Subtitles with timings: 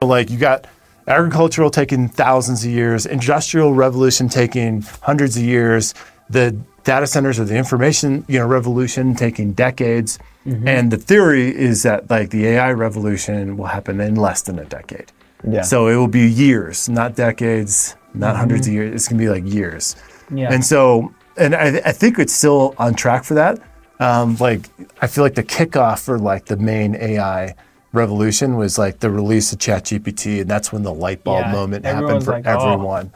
[0.00, 0.68] Like you got
[1.08, 5.92] agricultural taking thousands of years, industrial revolution taking hundreds of years,
[6.30, 11.82] the data centers or the information you know revolution taking decades, and the theory is
[11.82, 15.10] that like the AI revolution will happen in less than a decade.
[15.44, 15.62] Yeah.
[15.62, 18.94] So it will be years, not decades, not hundreds of years.
[18.94, 19.96] It's gonna be like years.
[20.32, 20.52] Yeah.
[20.52, 23.58] And so, and I, I think it's still on track for that.
[23.98, 24.68] Um, like,
[25.02, 27.56] I feel like the kickoff for like the main AI
[27.92, 31.84] revolution was like the release of ChatGPT, and that's when the light bulb Yeah, moment
[31.84, 32.72] happened for like, oh.
[32.72, 33.12] everyone.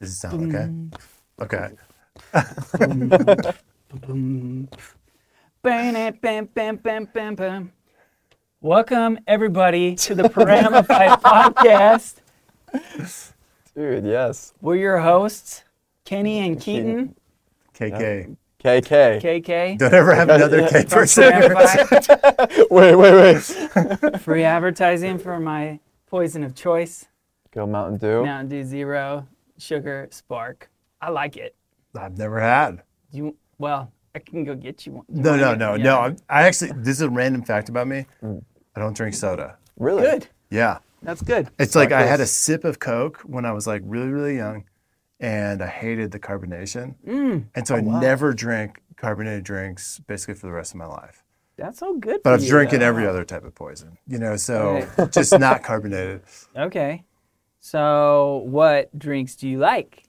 [0.00, 0.68] Does it sound okay?
[1.42, 1.68] Okay.
[5.62, 6.14] Welcome
[9.26, 12.14] everybody to the Paramify podcast.
[13.74, 14.54] Dude, yes.
[14.62, 15.64] We're your hosts,
[16.06, 17.14] Kenny and Keaton,
[17.74, 18.36] KK.
[18.64, 19.20] KK.
[19.20, 19.78] KK.
[19.78, 21.24] Don't ever have another K person.
[22.70, 23.40] Wait, wait, wait.
[24.22, 27.06] Free advertising for my poison of choice,
[27.50, 28.24] Go Mountain Dew.
[28.24, 30.70] Mountain Dew Zero, Sugar Spark.
[31.02, 31.54] I like it.
[31.94, 32.80] I've never had.
[33.12, 35.04] You well, I can go get you one.
[35.08, 35.82] You No, no, no, Yeah.
[35.84, 35.98] no.
[36.00, 38.06] I'm- I actually, this is a random fact about me.
[38.22, 38.42] Mm.
[38.74, 39.56] I don't drink soda.
[39.78, 40.02] Really?
[40.02, 40.26] Good.
[40.50, 40.78] Yeah.
[41.02, 41.48] That's good.
[41.58, 44.64] It's like I had a sip of Coke when I was like really, really young,
[45.18, 48.00] and I hated the carbonation, Mm, and so I wow.
[48.00, 51.22] never drank carbonated drinks basically for the rest of my life.
[51.56, 52.22] that's so good.
[52.22, 52.86] But for I've you, drinking though.
[52.86, 56.22] every other type of poison, you know, so just not carbonated.
[56.56, 57.04] Okay.
[57.60, 60.04] So, what drinks do you like?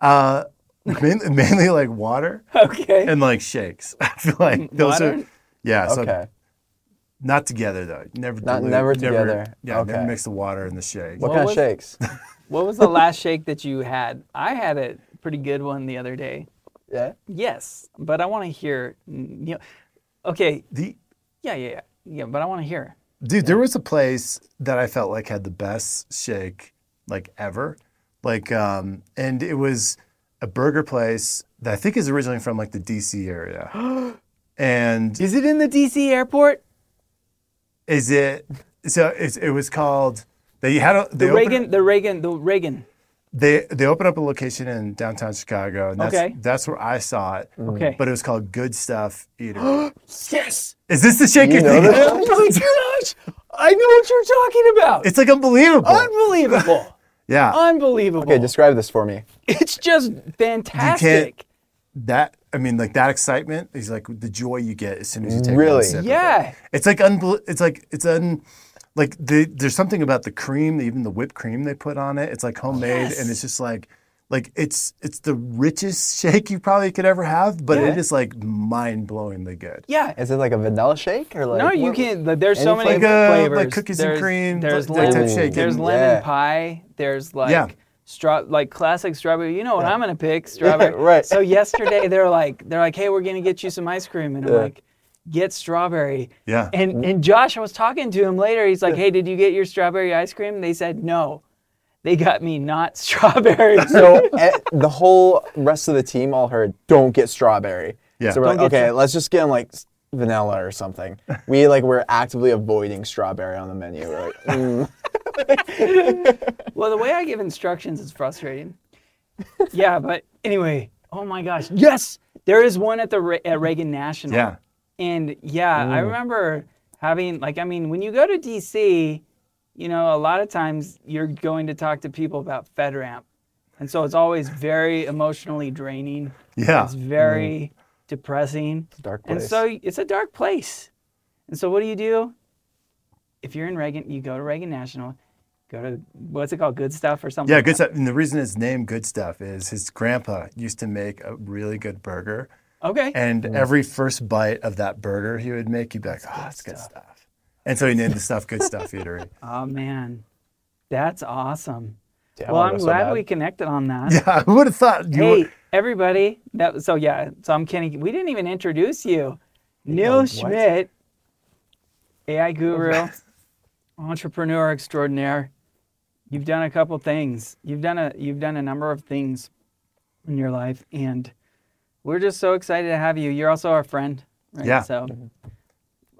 [0.00, 0.44] Uh,
[1.02, 3.06] mainly, mainly like water Okay.
[3.06, 3.94] and like shakes.
[4.00, 5.14] I feel like those Water?
[5.18, 5.24] are
[5.62, 5.88] yeah.
[5.88, 6.26] So Okay.
[7.20, 8.04] not together though.
[8.14, 8.40] Never.
[8.40, 9.54] Not- dilute- never together.
[9.62, 10.04] Yeah, never Okay.
[10.06, 11.20] mix the water and the shake.
[11.20, 11.98] What What kind was- of shakes?
[12.48, 14.22] What was the last shake that you had?
[14.34, 16.46] I had a pretty good one the other day.
[16.90, 17.12] yeah.
[17.26, 18.96] Yes, but I want to hear.
[19.06, 19.58] You know,
[20.24, 20.64] okay.
[20.72, 20.96] The
[21.42, 21.80] Yeah, yeah, yeah.
[22.06, 22.96] Yeah, but I want to hear.
[23.22, 26.72] Dude, there was a place that I felt like had the best shake
[27.06, 27.76] like ever.
[28.22, 29.98] Like um and it was
[30.40, 33.70] a burger place that I think is originally from like the DC area.
[34.58, 36.64] and Is it in the DC airport?
[37.86, 38.46] is it
[38.86, 40.24] so it's, it was called
[40.60, 42.84] they had a they The Reagan, the Reagan, the Reagan.
[43.32, 46.34] they they opened up a location in downtown Chicago and that's Okay.
[46.40, 47.50] that's where I saw it.
[47.58, 47.74] Mm.
[47.76, 47.94] Okay.
[47.98, 49.92] But it was called Good Stuff Eatery.
[50.30, 50.76] yes.
[50.88, 51.80] is this the shake You know?
[51.80, 53.14] Oh my gosh!
[53.54, 55.06] I know what you're talking about.
[55.06, 55.86] It's like unbelievable.
[55.88, 56.94] unbelievable.
[57.28, 57.52] Yeah.
[57.54, 58.24] unbelievable.
[58.24, 59.22] Okay, describe this for me.
[59.46, 61.44] it's just fantastic.
[61.94, 65.34] that I mean, like that excitement is like the joy you get as soon as
[65.34, 65.74] you take Really?
[65.76, 65.98] one sip.
[66.00, 66.08] of it.
[66.08, 66.54] Yeah.
[66.72, 68.42] it's like unbel- It's like it's un.
[68.96, 72.30] Like the, there's something about the cream, even the whipped cream they put on it.
[72.30, 73.20] It's like homemade, oh, Yes.
[73.20, 73.88] and it's just like,
[74.30, 77.88] like it's it's the richest shake you probably could ever have, but Yeah.
[77.88, 79.84] it is like mind blowingly good.
[79.88, 80.12] Yeah.
[80.18, 81.58] Is it like a vanilla shake or like?
[81.58, 82.24] No, you can.
[82.24, 83.06] like, There's so any many flavor?
[83.06, 83.56] Like, uh, flavors.
[83.56, 85.28] like cookies and cream, There's that type lemon.
[85.28, 85.54] shake.
[85.54, 85.82] There's Yeah.
[85.82, 86.82] lemon pie.
[86.96, 87.68] There's like Yeah.
[88.04, 89.56] straw, like classic strawberry.
[89.56, 90.46] You know what I'm gonna pick?
[90.56, 90.94] Strawberry.
[90.94, 91.24] right.
[91.24, 94.46] So yesterday they're like, they're like, hey, we're gonna get you some ice cream, and
[94.46, 94.82] I'm like,
[95.30, 96.30] get strawberry.
[96.46, 98.66] Yeah, And and Josh, I was talking to him later.
[98.66, 100.60] He's like, hey, did you get your strawberry ice cream?
[100.60, 101.42] They said no.
[102.08, 103.78] They got me not strawberry.
[103.88, 108.30] So eh, the whole rest of the team all heard, "Don't get strawberry." Yeah.
[108.30, 111.20] So we're Don't like, get okay, let's just get them like s- vanilla or something.
[111.46, 114.08] We like we're actively avoiding strawberry on the menu.
[114.08, 114.88] We're like, mm.
[116.74, 118.72] Well, the way I give instructions is frustrating.
[119.72, 123.90] yeah, but anyway, oh my gosh, yes, there is one at the Re- at Reagan
[123.90, 124.34] National.
[124.34, 124.56] yeah,
[124.98, 126.64] And yeah, I remember
[126.98, 129.20] having like I mean, when you go to DC,
[129.78, 133.22] you know, a lot of times you're going to talk to people about FedRAMP.
[133.78, 136.32] And so it's always very emotionally draining.
[136.56, 136.84] yeah.
[136.84, 137.80] It's very mm-hmm.
[138.08, 138.88] depressing.
[138.90, 139.40] It's a dark place.
[139.40, 140.90] And so it's a dark place.
[141.46, 142.34] And so what do you do?
[143.40, 145.14] If you're in Reagan, you go to Reagan National,
[145.70, 147.52] go to what's it called, Good Stuff or something.
[147.52, 147.92] Yeah, like good stuff.
[147.92, 151.78] And the reason it's named Good Stuff is his grandpa used to make a really
[151.78, 152.48] good burger.
[152.82, 153.12] Okay.
[153.14, 153.54] And mm.
[153.54, 156.78] every first bite of that burger he would make, he'd be like, oh, that's good
[156.78, 157.17] stuff.
[157.68, 159.28] And so he named the stuff Good Stuff Eatery.
[159.42, 160.24] Oh man,
[160.88, 161.98] that's awesome.
[162.40, 163.12] Yeah, well, I'm so glad bad.
[163.12, 164.10] we connected on that.
[164.10, 165.52] Yeah, I would have thought you Hey, were.
[165.74, 166.40] everybody.
[166.54, 167.28] That so yeah.
[167.42, 167.94] So I'm Kenny.
[167.98, 169.38] We didn't even introduce you.
[169.84, 170.30] Neal what?
[170.30, 170.90] Schmidt,
[172.26, 173.08] AI guru,
[173.98, 175.50] entrepreneur extraordinaire.
[176.30, 177.58] You've done a couple things.
[177.62, 179.50] You've done a you've done a number of things
[180.26, 181.30] in your life, and
[182.02, 183.30] we're just so excited to have you.
[183.30, 184.24] You're also our friend.
[184.54, 184.66] Right?
[184.66, 184.80] Yeah.
[184.80, 185.48] So mm-hmm.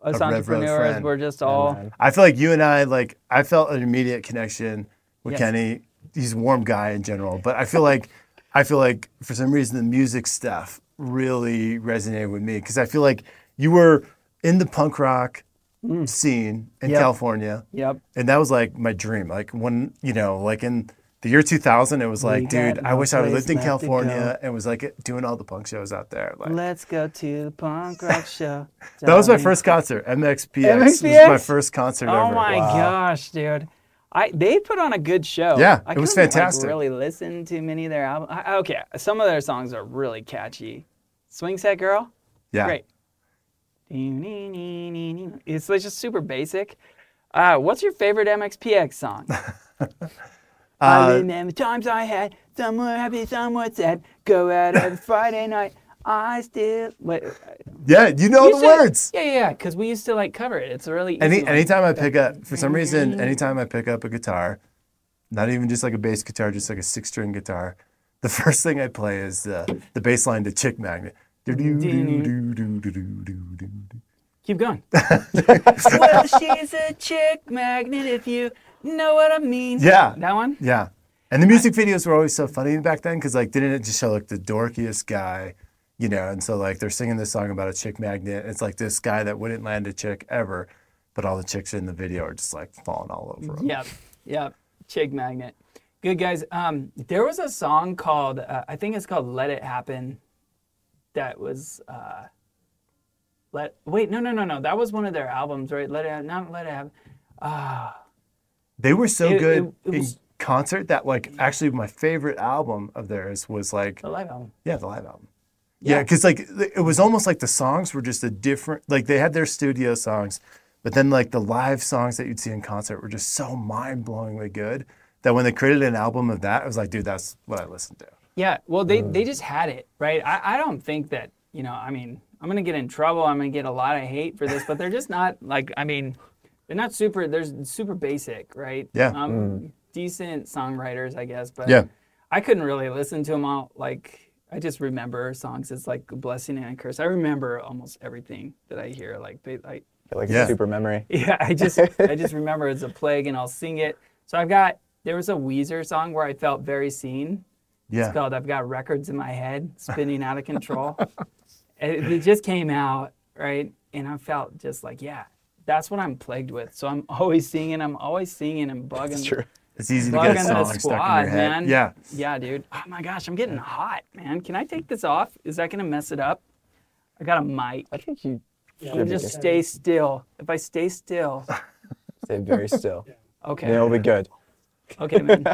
[0.03, 1.75] Us a Rev Rev entrepreneurs, we're just all.
[1.75, 1.93] man.
[1.99, 4.87] I feel like you and I like I felt an immediate connection
[5.25, 5.41] with Yes.
[5.41, 5.83] Kenny.
[6.15, 8.09] He's a warm guy in general, but I feel like
[8.55, 12.87] I feel like for some reason the music stuff really resonated with me because I
[12.87, 13.23] feel like
[13.57, 14.05] you were
[14.43, 15.45] in the punk rock
[16.07, 16.93] scene in Mm.
[16.93, 17.01] Yep.
[17.01, 17.99] California, Yep.
[18.17, 19.29] and that was like my dream.
[19.29, 20.91] Like when you know, like in
[21.21, 24.39] the year 2000, it was like, got dude, I no wish I lived in California
[24.41, 26.35] and was like doing all the punk shows out there.
[26.39, 28.69] Like Let's go to the punk rock show.
[29.01, 30.07] that was my first concert.
[30.07, 32.19] MXPX, was my first concert ever.
[32.19, 32.35] Oh ever.
[32.35, 33.67] my gosh, dude!
[34.13, 35.59] I they put on a good show.
[35.59, 36.63] Yeah, I it was fantastic.
[36.65, 38.33] Like, really listen to many of their albums.
[38.61, 40.87] Okay, some of their songs are really catchy.
[41.31, 42.11] Swing Set Girl,
[42.53, 42.65] Yeah.
[42.65, 42.85] great.
[43.91, 46.77] It's like just super basic.
[47.35, 49.27] Uh, what's your favorite MXPX song?
[50.81, 54.03] I Uh, remember times I had, some were happy, some were sad.
[54.25, 55.75] Go out on Friday night.
[56.05, 57.23] I still wait.
[57.87, 59.11] Yeah, you know the said- words.
[59.13, 60.71] Yeah, yeah, because we used to like cover it.
[60.71, 61.49] It's a really easy Any one.
[61.53, 64.59] anytime I pick up, for some reason, anytime I pick up a guitar,
[65.31, 67.77] not even just like a bass guitar, just like a six string guitar,
[68.23, 71.15] the first thing I play is the the bass line to Chick Magnet.
[71.45, 74.01] Do do do do do do do do do.
[74.45, 74.83] Keep going.
[75.99, 78.51] well, she's a chick magnet, if you
[78.83, 79.81] know what I mean.
[79.81, 80.15] Yeah.
[80.17, 80.57] That one?
[80.61, 80.89] Yeah,
[81.31, 83.99] and the music videos were always so funny back then because like didn't it just
[84.01, 85.55] show like the dorkiest guy,
[85.99, 86.29] you know?
[86.29, 88.47] And so like they're singing this song about a chick magnet.
[88.47, 90.69] It's like this guy that wouldn't land a chick ever,
[91.15, 93.67] but all the chicks in the video are just like falling all over him.
[93.67, 93.87] Yep.
[94.25, 94.55] Yep.
[94.87, 95.55] Chick magnet.
[96.01, 96.45] Good guys.
[96.53, 100.19] Um, there was a song called, uh, I think it's called Let It Happen.
[101.15, 102.27] That was, uh,
[103.51, 104.61] let, wait, no, no, no, no.
[104.61, 105.91] That was one of their albums, right?
[105.91, 106.93] Let It, not Let It Happen.
[108.79, 112.39] They were so It- good it- it in was- concert that like actually my favorite
[112.39, 114.53] album of theirs was like The live album.
[114.65, 115.27] yeah the live album.
[115.81, 116.03] Yeah, Yeah.
[116.05, 116.41] because like
[116.77, 119.95] it was almost like the songs were just a different like they had their studio
[119.97, 120.39] songs,
[120.85, 124.05] but then like the live songs that you'd see in concert were just so mind
[124.05, 124.87] blowingly good
[125.23, 127.65] that when they created an album of that, I was like, dude, that's what I
[127.67, 128.07] listened to.
[128.37, 129.13] Yeah, well, they, mm.
[129.13, 130.23] they just had it, right?
[130.25, 133.25] I, I don't think that, you know, I mean, I'm to get in trouble.
[133.25, 135.83] I'm to get a lot of hate for this, but they're just not like, I
[135.83, 136.17] mean,
[136.69, 138.89] they're not super, they're super basic, right?
[138.93, 139.09] Yeah.
[139.15, 141.85] Um, Decent songwriters, I guess, but Yeah.
[142.31, 143.73] I couldn't really listen to them all.
[143.75, 145.73] Like, I just remember songs.
[145.73, 147.01] It's like a blessing and a curse.
[147.01, 149.17] I remember almost everything that I hear.
[149.19, 149.81] Like, they, I,
[150.15, 150.45] Like Yeah.
[150.45, 151.07] a super memory.
[151.11, 153.99] yeah, I just I just remember it's a plague and I'll sing it.
[154.27, 157.45] So I've got there was a Weezer song where I felt very seen.
[157.91, 158.05] Yeah.
[158.05, 160.97] It's called I've Got Records in My Head Spinning Out of Control.
[161.81, 163.73] it, it just came out, right?
[163.95, 165.25] And I felt just like, yeah,
[165.69, 166.75] that's what I'm plagued with.
[166.75, 169.11] So I'm always singing, I'm always singing and bugging.
[169.11, 169.45] That's true.
[169.77, 171.51] It's easy to get a the song stuck in squad, your head.
[171.51, 171.69] man.
[171.69, 171.93] Yeah.
[172.13, 172.65] Yeah, dude.
[172.73, 174.41] Oh my gosh, I'm getting hot, man.
[174.41, 175.37] Can I take this off?
[175.45, 176.43] Is that gonna mess it up?
[177.21, 177.87] I got a mic.
[177.93, 178.41] I think you
[178.81, 179.41] You should be just good.
[179.41, 180.25] stay still.
[180.41, 181.47] If I stay still,
[182.25, 183.07] stay very still.
[183.47, 183.73] okay.
[183.73, 184.29] It'll be good.
[185.01, 185.45] Okay, man.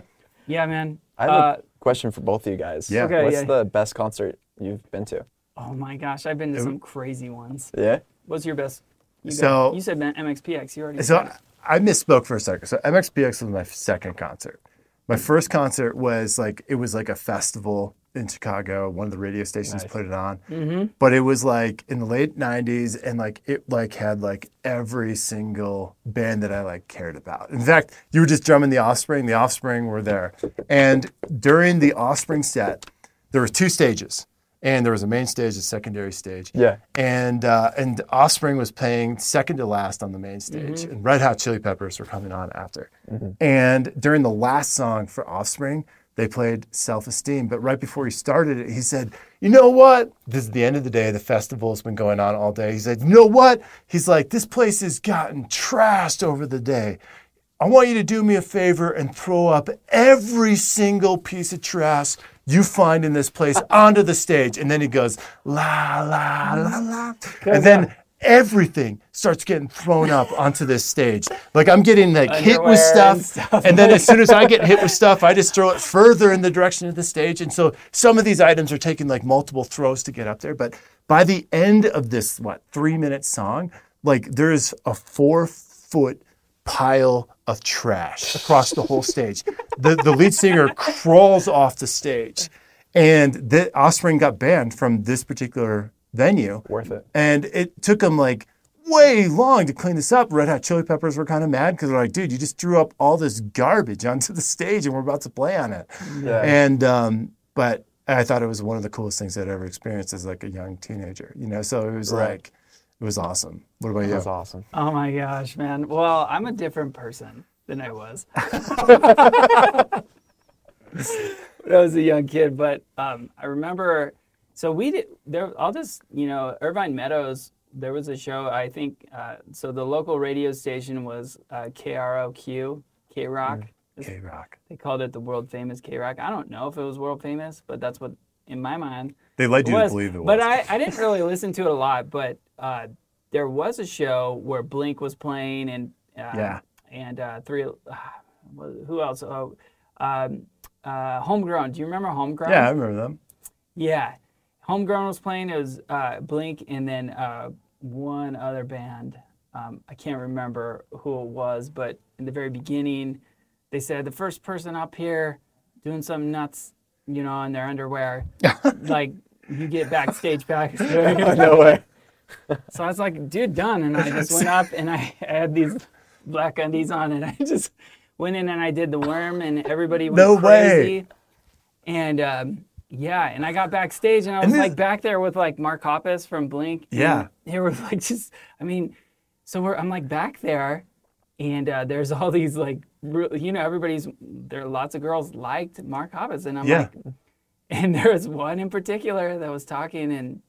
[0.46, 0.98] Yeah, man.
[1.18, 2.90] I have Uh, a question for both of you guys.
[2.90, 3.04] Yeah.
[3.04, 3.44] Okay, What's yeah.
[3.44, 5.26] the best concert you've been to?
[5.56, 7.70] oh my gosh, I've been to some crazy ones.
[7.76, 7.98] Yeah.
[8.26, 8.82] What's your best?
[9.24, 10.76] You So- you said MXPX.
[10.76, 11.32] You already So said.
[11.66, 12.66] I misspoke for a second.
[12.66, 14.60] So MXPX was my second concert.
[15.08, 18.88] My first concert was like it was like a festival in Chicago.
[18.88, 19.92] One of the radio stations Nice.
[19.92, 20.86] put it on, mm-hmm.
[20.98, 25.14] but it was like in the late '90s, and like it like had like every
[25.16, 27.50] single band that I like cared about.
[27.50, 29.26] In fact, you were just drumming the Offspring.
[29.26, 30.32] The Offspring were there,
[30.70, 31.10] and
[31.40, 32.86] during the Offspring set,
[33.32, 34.26] there were two stages,
[34.64, 36.76] and there was a main stage, a secondary stage Yeah.
[36.96, 40.90] and uh, and Offspring was playing second to last on the main stage, Mm-hmm.
[40.92, 42.90] and Red Hot Chili Peppers were coming on after.
[43.40, 45.84] And during the last song for Offspring,
[46.16, 47.48] they played Self Esteem.
[47.48, 50.12] But right before he started it, he said, "You know what?
[50.26, 51.10] This is the end of the day.
[51.10, 54.46] The festival's been going on all day." He said, "You know what?" He's like, "This
[54.46, 56.98] place has gotten trashed over the day."
[57.60, 61.60] I want you to do me a favor and throw up every single piece of
[61.60, 63.66] trash you find in this place uh.
[63.70, 64.58] onto the stage.
[64.58, 67.14] And then he goes, la, la, la, la.
[67.46, 71.28] And then everything starts getting thrown up onto this stage.
[71.52, 73.46] Like I'm getting like hit with Underwear and stuff.
[73.46, 73.64] stuff.
[73.64, 76.32] And then as soon as I get hit with stuff, I just throw it further
[76.32, 77.40] in the direction of the stage.
[77.40, 80.54] And so some of these items are taking like multiple throws to get up there.
[80.54, 80.74] But
[81.06, 83.70] by the end of this, what, three minute song,
[84.02, 86.22] like there is a four foot
[86.64, 89.44] pile of trash across the whole stage.
[89.78, 92.48] The, the lead singer crawls off the stage.
[92.94, 96.62] And the Offspring got banned from this particular venue.
[96.68, 97.04] Worth it.
[97.12, 98.46] And it took them like
[98.86, 100.32] way long to clean this up.
[100.32, 102.80] Red Hot Chili Peppers were kind of mad because they're like, dude, you just threw
[102.80, 105.90] up all this garbage onto the stage and we're about to play on it.
[106.22, 106.40] Yeah.
[106.42, 110.12] And, um, but I thought it was one of the coolest things I'd ever experienced
[110.12, 111.62] as like a young teenager, you know?
[111.62, 112.30] So it was Right.
[112.30, 112.52] like,
[113.00, 113.64] it was awesome.
[113.80, 114.10] What about you?
[114.10, 114.64] That's awesome.
[114.72, 115.88] Oh my gosh, man.
[115.88, 118.26] Well, I'm a different person than I was
[121.64, 122.56] when I was a young kid.
[122.56, 124.14] But um, I remember,
[124.54, 125.52] so we did there.
[125.60, 127.52] I'll just you know, Irvine Meadows.
[127.72, 128.46] There was a show.
[128.46, 129.72] I think uh, so.
[129.72, 132.82] The local radio station was uh, KROQ,
[133.12, 133.62] K Rock.
[134.00, 134.58] K Rock.
[134.68, 136.20] They called it the world famous K Rock.
[136.20, 138.12] I don't know if it was world famous, but that's what
[138.46, 140.26] in my mind They led you to believe it was.
[140.26, 142.10] But I, I didn't really listen to it a lot.
[142.10, 142.88] But uh,
[143.30, 146.60] there was a show where Blink was playing and uh, Yeah.
[146.90, 147.64] and uh, three.
[147.64, 147.72] Uh,
[148.86, 149.22] who else?
[149.22, 149.56] Oh,
[149.98, 150.42] um,
[150.84, 151.72] uh, Homegrown.
[151.72, 152.50] Do you remember Homegrown?
[152.50, 153.18] yeah, I remember them.
[153.74, 154.14] Yeah.
[154.60, 155.50] Homegrown was playing.
[155.50, 159.18] It was uh, Blink and then uh, one other band.
[159.54, 163.20] Um, I can't remember who it was, but in the very beginning,
[163.70, 165.38] they said the first person up here
[165.84, 166.72] doing some nuts,
[167.06, 168.24] you know, in their underwear,
[168.82, 169.12] like
[169.48, 170.78] you get backstage pass.
[170.80, 171.82] no way.
[172.70, 173.82] So I was like, dude, done.
[173.82, 175.76] And I just went up and I had these
[176.26, 177.70] black undies on and I just
[178.18, 181.06] went in and I did the worm and everybody went No way.
[181.86, 185.36] And um, yeah, and I got backstage and I was this- like back there with
[185.36, 186.86] like Mark Hoppus from Blink.
[186.90, 187.26] and Yeah.
[187.44, 188.96] They were like just, I mean,
[189.44, 190.84] so we're, I'm like back there
[191.38, 195.82] and uh, there's all these like, you know, everybody's, there are lots of girls liked
[195.82, 196.46] Mark Hoppus.
[196.46, 196.78] And I'm Yeah.
[196.78, 197.14] like,
[197.70, 200.40] and there was one in particular that was talking and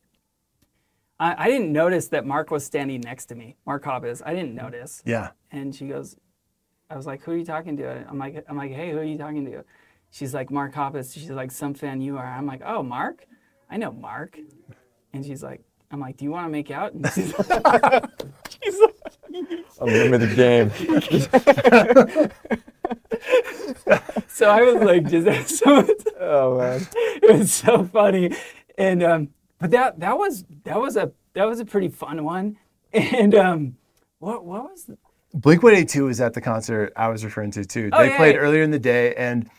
[1.20, 3.56] I, I didn't notice that Mark was standing next to me.
[3.66, 4.22] Mark Hoppus.
[4.26, 5.02] I didn't notice.
[5.06, 5.32] Yeah.
[5.50, 6.18] And she goes,
[6.90, 8.06] I was like, who are you talking to?
[8.08, 9.64] I'm like, I'm like, hey, who are you talking to?
[10.12, 11.14] She's like, Mark Hoppus.
[11.14, 12.26] She's like, some fan you are.
[12.26, 13.26] I'm like, oh, Mark?
[13.70, 14.38] I know Mark.
[15.14, 16.94] And she's like, I'm like, do you want to make out?
[16.94, 17.34] And she's
[18.64, 18.95] she's like,
[19.82, 20.72] Unlimited game.
[24.28, 25.88] so I was like, just so
[26.20, 26.88] Oh man.
[26.96, 28.36] it was so funny,
[28.78, 32.58] and um, but that that was that was a that was a pretty fun one,
[32.94, 33.78] and um,
[34.20, 34.90] what what was
[35.34, 37.90] Blink 182 was at the concert I was referring to too.
[37.92, 38.42] Oh, they yeah, played yeah.
[38.42, 39.50] earlier in the day, and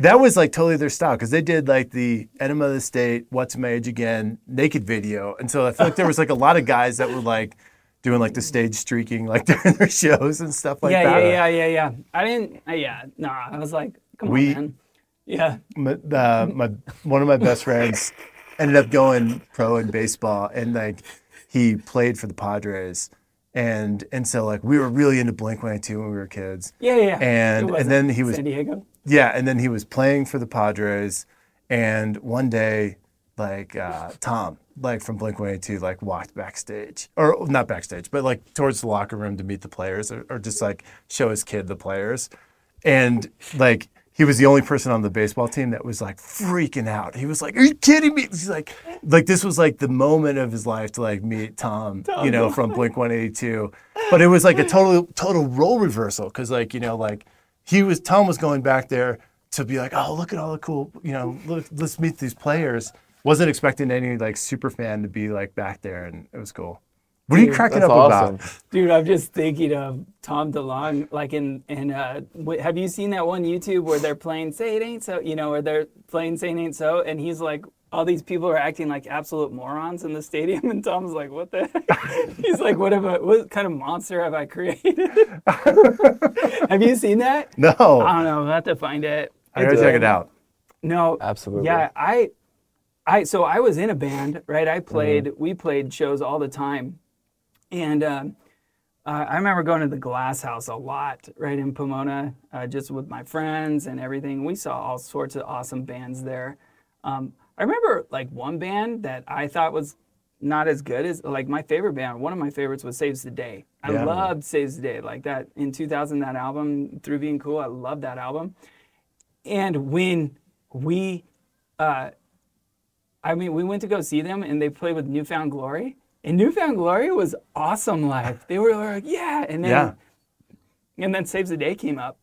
[0.00, 3.26] that was like totally their style because they did like the Enema of the State,
[3.28, 5.36] What's My Age Again, naked video.
[5.38, 7.58] And so I feel like there was like a lot of guys that were like
[8.06, 11.18] doing like the stage streaking like during their shows and stuff like yeah that.
[11.24, 11.90] yeah yeah yeah yeah.
[12.14, 14.74] I didn't uh, yeah no I was like come We- on man.
[15.28, 15.58] Yeah.
[15.76, 16.68] My, uh, my
[17.02, 18.12] one of my best friends
[18.60, 21.00] ended up going pro in baseball and like
[21.48, 23.10] he played for the Padres.
[23.52, 26.72] And and so like we were really into Blink 182 when we were kids.
[26.78, 27.18] Yeah yeah yeah.
[27.20, 28.86] And- and then he was- San Diego?
[29.04, 31.26] Yeah and then he was playing for the Padres.
[31.68, 32.98] And one day
[33.38, 38.54] like uh, Tom like from Blink 182 like walked backstage or not backstage but like
[38.54, 41.66] towards the locker room to meet the players or, or just like show his kid
[41.66, 42.28] the players
[42.84, 46.88] and like he was the only person on the baseball team that was like freaking
[46.88, 47.14] out.
[47.14, 50.38] He was like, "Are you kidding me?" He's like, like this was like the moment
[50.38, 53.70] of his life to like meet Tom, you know, from Blink 182.
[54.10, 57.26] But it was like a total total role reversal because like you know like
[57.64, 59.18] he was Tom was going back there
[59.50, 62.34] to be like, "Oh, look at all the cool, you know, look, let's meet these
[62.34, 62.92] players."
[63.26, 66.80] Wasn't expecting any like super fan to be like back there, and it was cool.
[67.26, 68.36] What are you cracking up awesome.
[68.36, 68.60] about?
[68.70, 73.10] Dude, I'm just thinking of Tom DeLonge, like in in uh, wh- have you seen
[73.10, 75.18] that one YouTube where they're playing "Say It Ain't So"?
[75.18, 78.48] You know, where they're playing "Say It Ain't So," and he's like, all these people
[78.48, 82.36] are acting like absolute morons in the stadium, and Tom's like, "What the?" heck?
[82.36, 83.18] he's like, "What have I?
[83.18, 85.00] What kind of monster have I created?"
[86.70, 87.58] have you seen that?
[87.58, 88.44] No, I don't know.
[88.44, 89.32] I'll have to find it.
[89.52, 90.30] I gotta check it out.
[90.86, 91.66] No, Absolutely.
[91.66, 92.30] Yeah, I,
[93.06, 94.66] I so I was in a band, right?
[94.66, 95.26] I played.
[95.26, 95.42] Mm-hmm.
[95.42, 96.98] We played shows all the time,
[97.70, 98.36] and um,
[99.06, 102.90] uh, I remember going to the Glass House a lot, right in Pomona, uh, just
[102.90, 104.44] with my friends and everything.
[104.44, 106.56] We saw all sorts of awesome bands there.
[107.04, 109.96] Um, I remember like one band that I thought was
[110.40, 112.20] not as good as like my favorite band.
[112.20, 113.64] One of my favorites was Saves the Day.
[113.82, 114.04] I Yeah.
[114.04, 115.00] loved Saves the Day.
[115.00, 117.58] Like that in 2000, that album through being cool.
[117.58, 118.54] I loved that album.
[119.44, 120.36] And when
[120.72, 121.24] we,
[121.78, 122.10] uh,
[123.26, 125.96] I mean, we went to go see them and they played with New Found Glory.
[126.22, 128.46] And New Found Glory was awesome live.
[128.46, 129.44] They were like, yeah.
[129.48, 129.92] And then, Yeah.
[131.04, 132.18] and then Saves the Day came up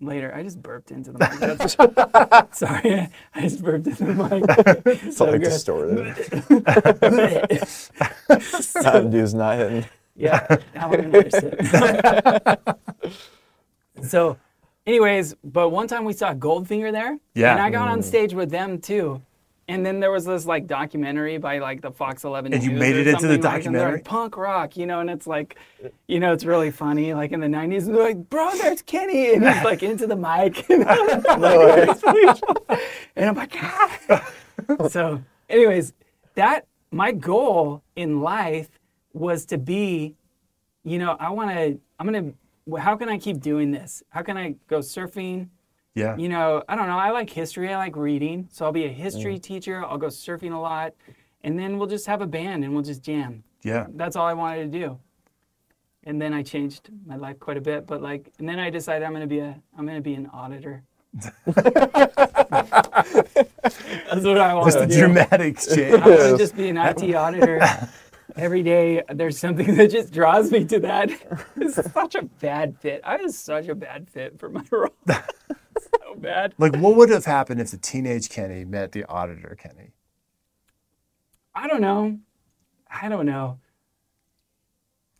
[0.00, 0.32] later.
[0.32, 2.54] I just burped into the mic.
[2.54, 4.44] Sorry, I just burped into the mic.
[5.08, 6.16] It's so like distorted.
[8.84, 9.84] Mountain Dew's not hitting.
[10.14, 12.58] yeah, that
[14.02, 14.36] so,
[14.86, 17.18] anyways, but one time we saw Goldfinger there.
[17.34, 17.52] Yeah.
[17.52, 18.04] And I got on mm.
[18.04, 19.20] stage with them too.
[19.68, 22.80] And then there was this like documentary by like the Fox 11 And you News
[22.80, 23.92] made it into the like, documentary?
[23.96, 25.58] like, punk rock, you know, and it's like,
[26.06, 27.12] you know, it's really funny.
[27.12, 29.28] Like in the 90s, and they're like, bro, there's Kenny.
[29.34, 30.64] And he's like into the mic.
[30.70, 32.40] And, I'm like,
[33.16, 34.88] and I'm like, ah.
[34.88, 35.92] so, anyways,
[36.34, 38.70] that my goal in life
[39.12, 40.14] was to be,
[40.84, 44.02] you know, I want to, I'm to, how can I keep doing this?
[44.08, 45.48] How can I go surfing?
[45.94, 46.16] Yeah.
[46.16, 46.98] You know, I don't know.
[46.98, 47.72] I like history.
[47.72, 48.48] I like reading.
[48.52, 49.42] So I'll be a history mm.
[49.42, 49.84] teacher.
[49.84, 50.94] I'll go surfing a lot.
[51.42, 53.42] And then we'll just have a band and we'll just jam.
[53.62, 53.86] Yeah.
[53.94, 54.98] That's all I wanted to do.
[56.04, 57.86] And then I changed my life quite a bit.
[57.86, 60.14] But like, and then I decided I'm going to be a, I'm going to be
[60.14, 60.82] an auditor.
[61.46, 62.14] That's
[64.24, 64.98] what I want Just to a do.
[64.98, 65.94] dramatic change.
[65.94, 67.60] I want to just be an IT auditor.
[68.36, 71.10] Every day, there's something that just draws me to that.
[71.56, 73.00] It's such a bad fit.
[73.04, 74.92] I was such a bad fit for my role.
[75.78, 76.54] So bad.
[76.58, 79.92] Like, what would have happened if the teenage Kenny met the auditor Kenny?
[81.54, 82.18] I don't know.
[82.90, 83.58] I don't know.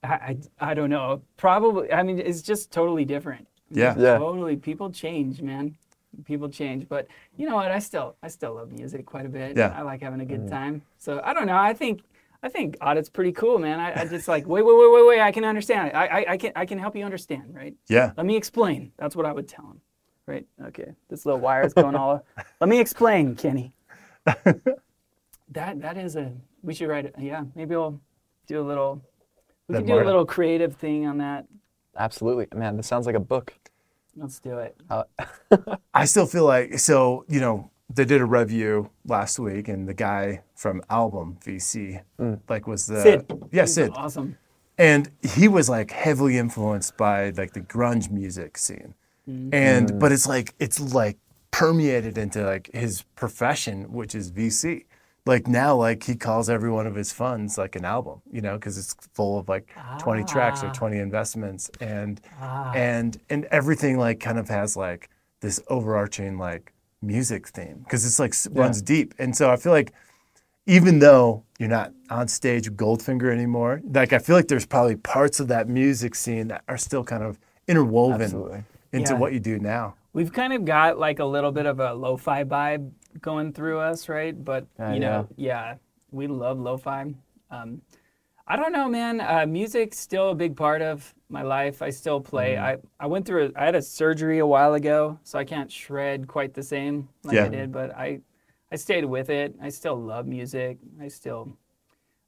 [0.03, 1.23] I, I, I don't know.
[1.37, 1.93] Probably.
[1.93, 3.47] I mean, it's just totally different.
[3.71, 3.95] Yeah.
[3.99, 4.19] Yeah.
[4.19, 4.57] Totally.
[4.57, 5.77] People change, man.
[6.25, 6.89] People change.
[6.89, 7.71] But you know what?
[7.71, 9.57] I still I still love music quite a bit.
[9.57, 9.75] Yeah.
[9.77, 10.51] I like having a good mm.
[10.51, 10.83] time.
[10.97, 11.57] So I don't know.
[11.57, 12.03] I think
[12.43, 13.81] I think audit's pretty cool, man.
[13.81, 15.21] I, I just like wait, wait, wait, wait, wait.
[15.21, 15.95] I can understand it.
[15.95, 17.75] I, I, I can I can help you understand, right?
[17.89, 18.13] Yeah.
[18.17, 18.93] Let me explain.
[18.97, 19.81] That's what I would tell him.
[20.29, 20.47] Right?
[20.67, 20.93] Okay.
[21.09, 22.23] This little wire is going all.
[22.61, 23.73] Let me explain, Kenny.
[24.27, 26.33] that that is a.
[26.63, 27.15] We should write it.
[27.19, 27.45] Yeah.
[27.55, 27.99] Maybe we'll
[28.47, 29.03] do a little.
[29.69, 31.47] We That can do a little creative thing on that.
[31.97, 32.47] Absolutely.
[32.55, 33.55] Man, this sounds like a book.
[34.17, 34.77] Let's do it.
[34.91, 35.05] Uh,
[35.95, 39.95] I still feel like so you know they did a review last week and the
[39.95, 42.03] guy from album VC
[42.49, 43.33] like was the Sid.
[43.53, 44.37] yeah He's Sid Awesome.
[44.77, 48.95] and he was like heavily influenced by like the grunge music scene
[49.29, 49.99] and mm-hmm.
[49.99, 51.19] but it's like it's like
[51.51, 54.85] permeated into like his profession which is VC
[55.27, 58.55] like now like he calls every one of his funds like an album you know
[58.55, 60.73] because it's full of like 20 tracks or ah.
[60.73, 61.71] 20 investments.
[61.81, 62.73] And ah.
[62.75, 68.19] and and everything like kind of has like this overarching like music theme because it's
[68.19, 69.15] like s runs deep.
[69.19, 69.93] And so i feel like
[70.67, 74.97] even though you're not on stage with goldfinger anymore like i feel like there's probably
[74.97, 78.65] parts of that music scene that are still kind of interwoven Absolutely.
[78.93, 79.19] Into Yeah.
[79.19, 82.43] what you do now We've kind of got like a little bit of a lo-fi
[82.43, 84.35] vibe going through us, right?
[84.45, 85.75] But you know, yeah,
[86.11, 87.15] we love lo-fi.
[87.51, 87.83] Um,
[88.49, 89.21] I don't know, man.
[89.21, 91.83] Uh, music's still a big part of my life.
[91.83, 92.55] I still play.
[92.55, 92.89] Mm-hmm.
[93.01, 93.53] I, I went through.
[93.55, 97.09] A, I had a surgery a while ago, so I can't shred quite the same
[97.23, 97.45] like Yeah.
[97.45, 97.71] I did.
[97.71, 98.21] But I,
[98.73, 99.55] I stayed with it.
[99.63, 100.79] I still love music.
[101.01, 101.53] I still,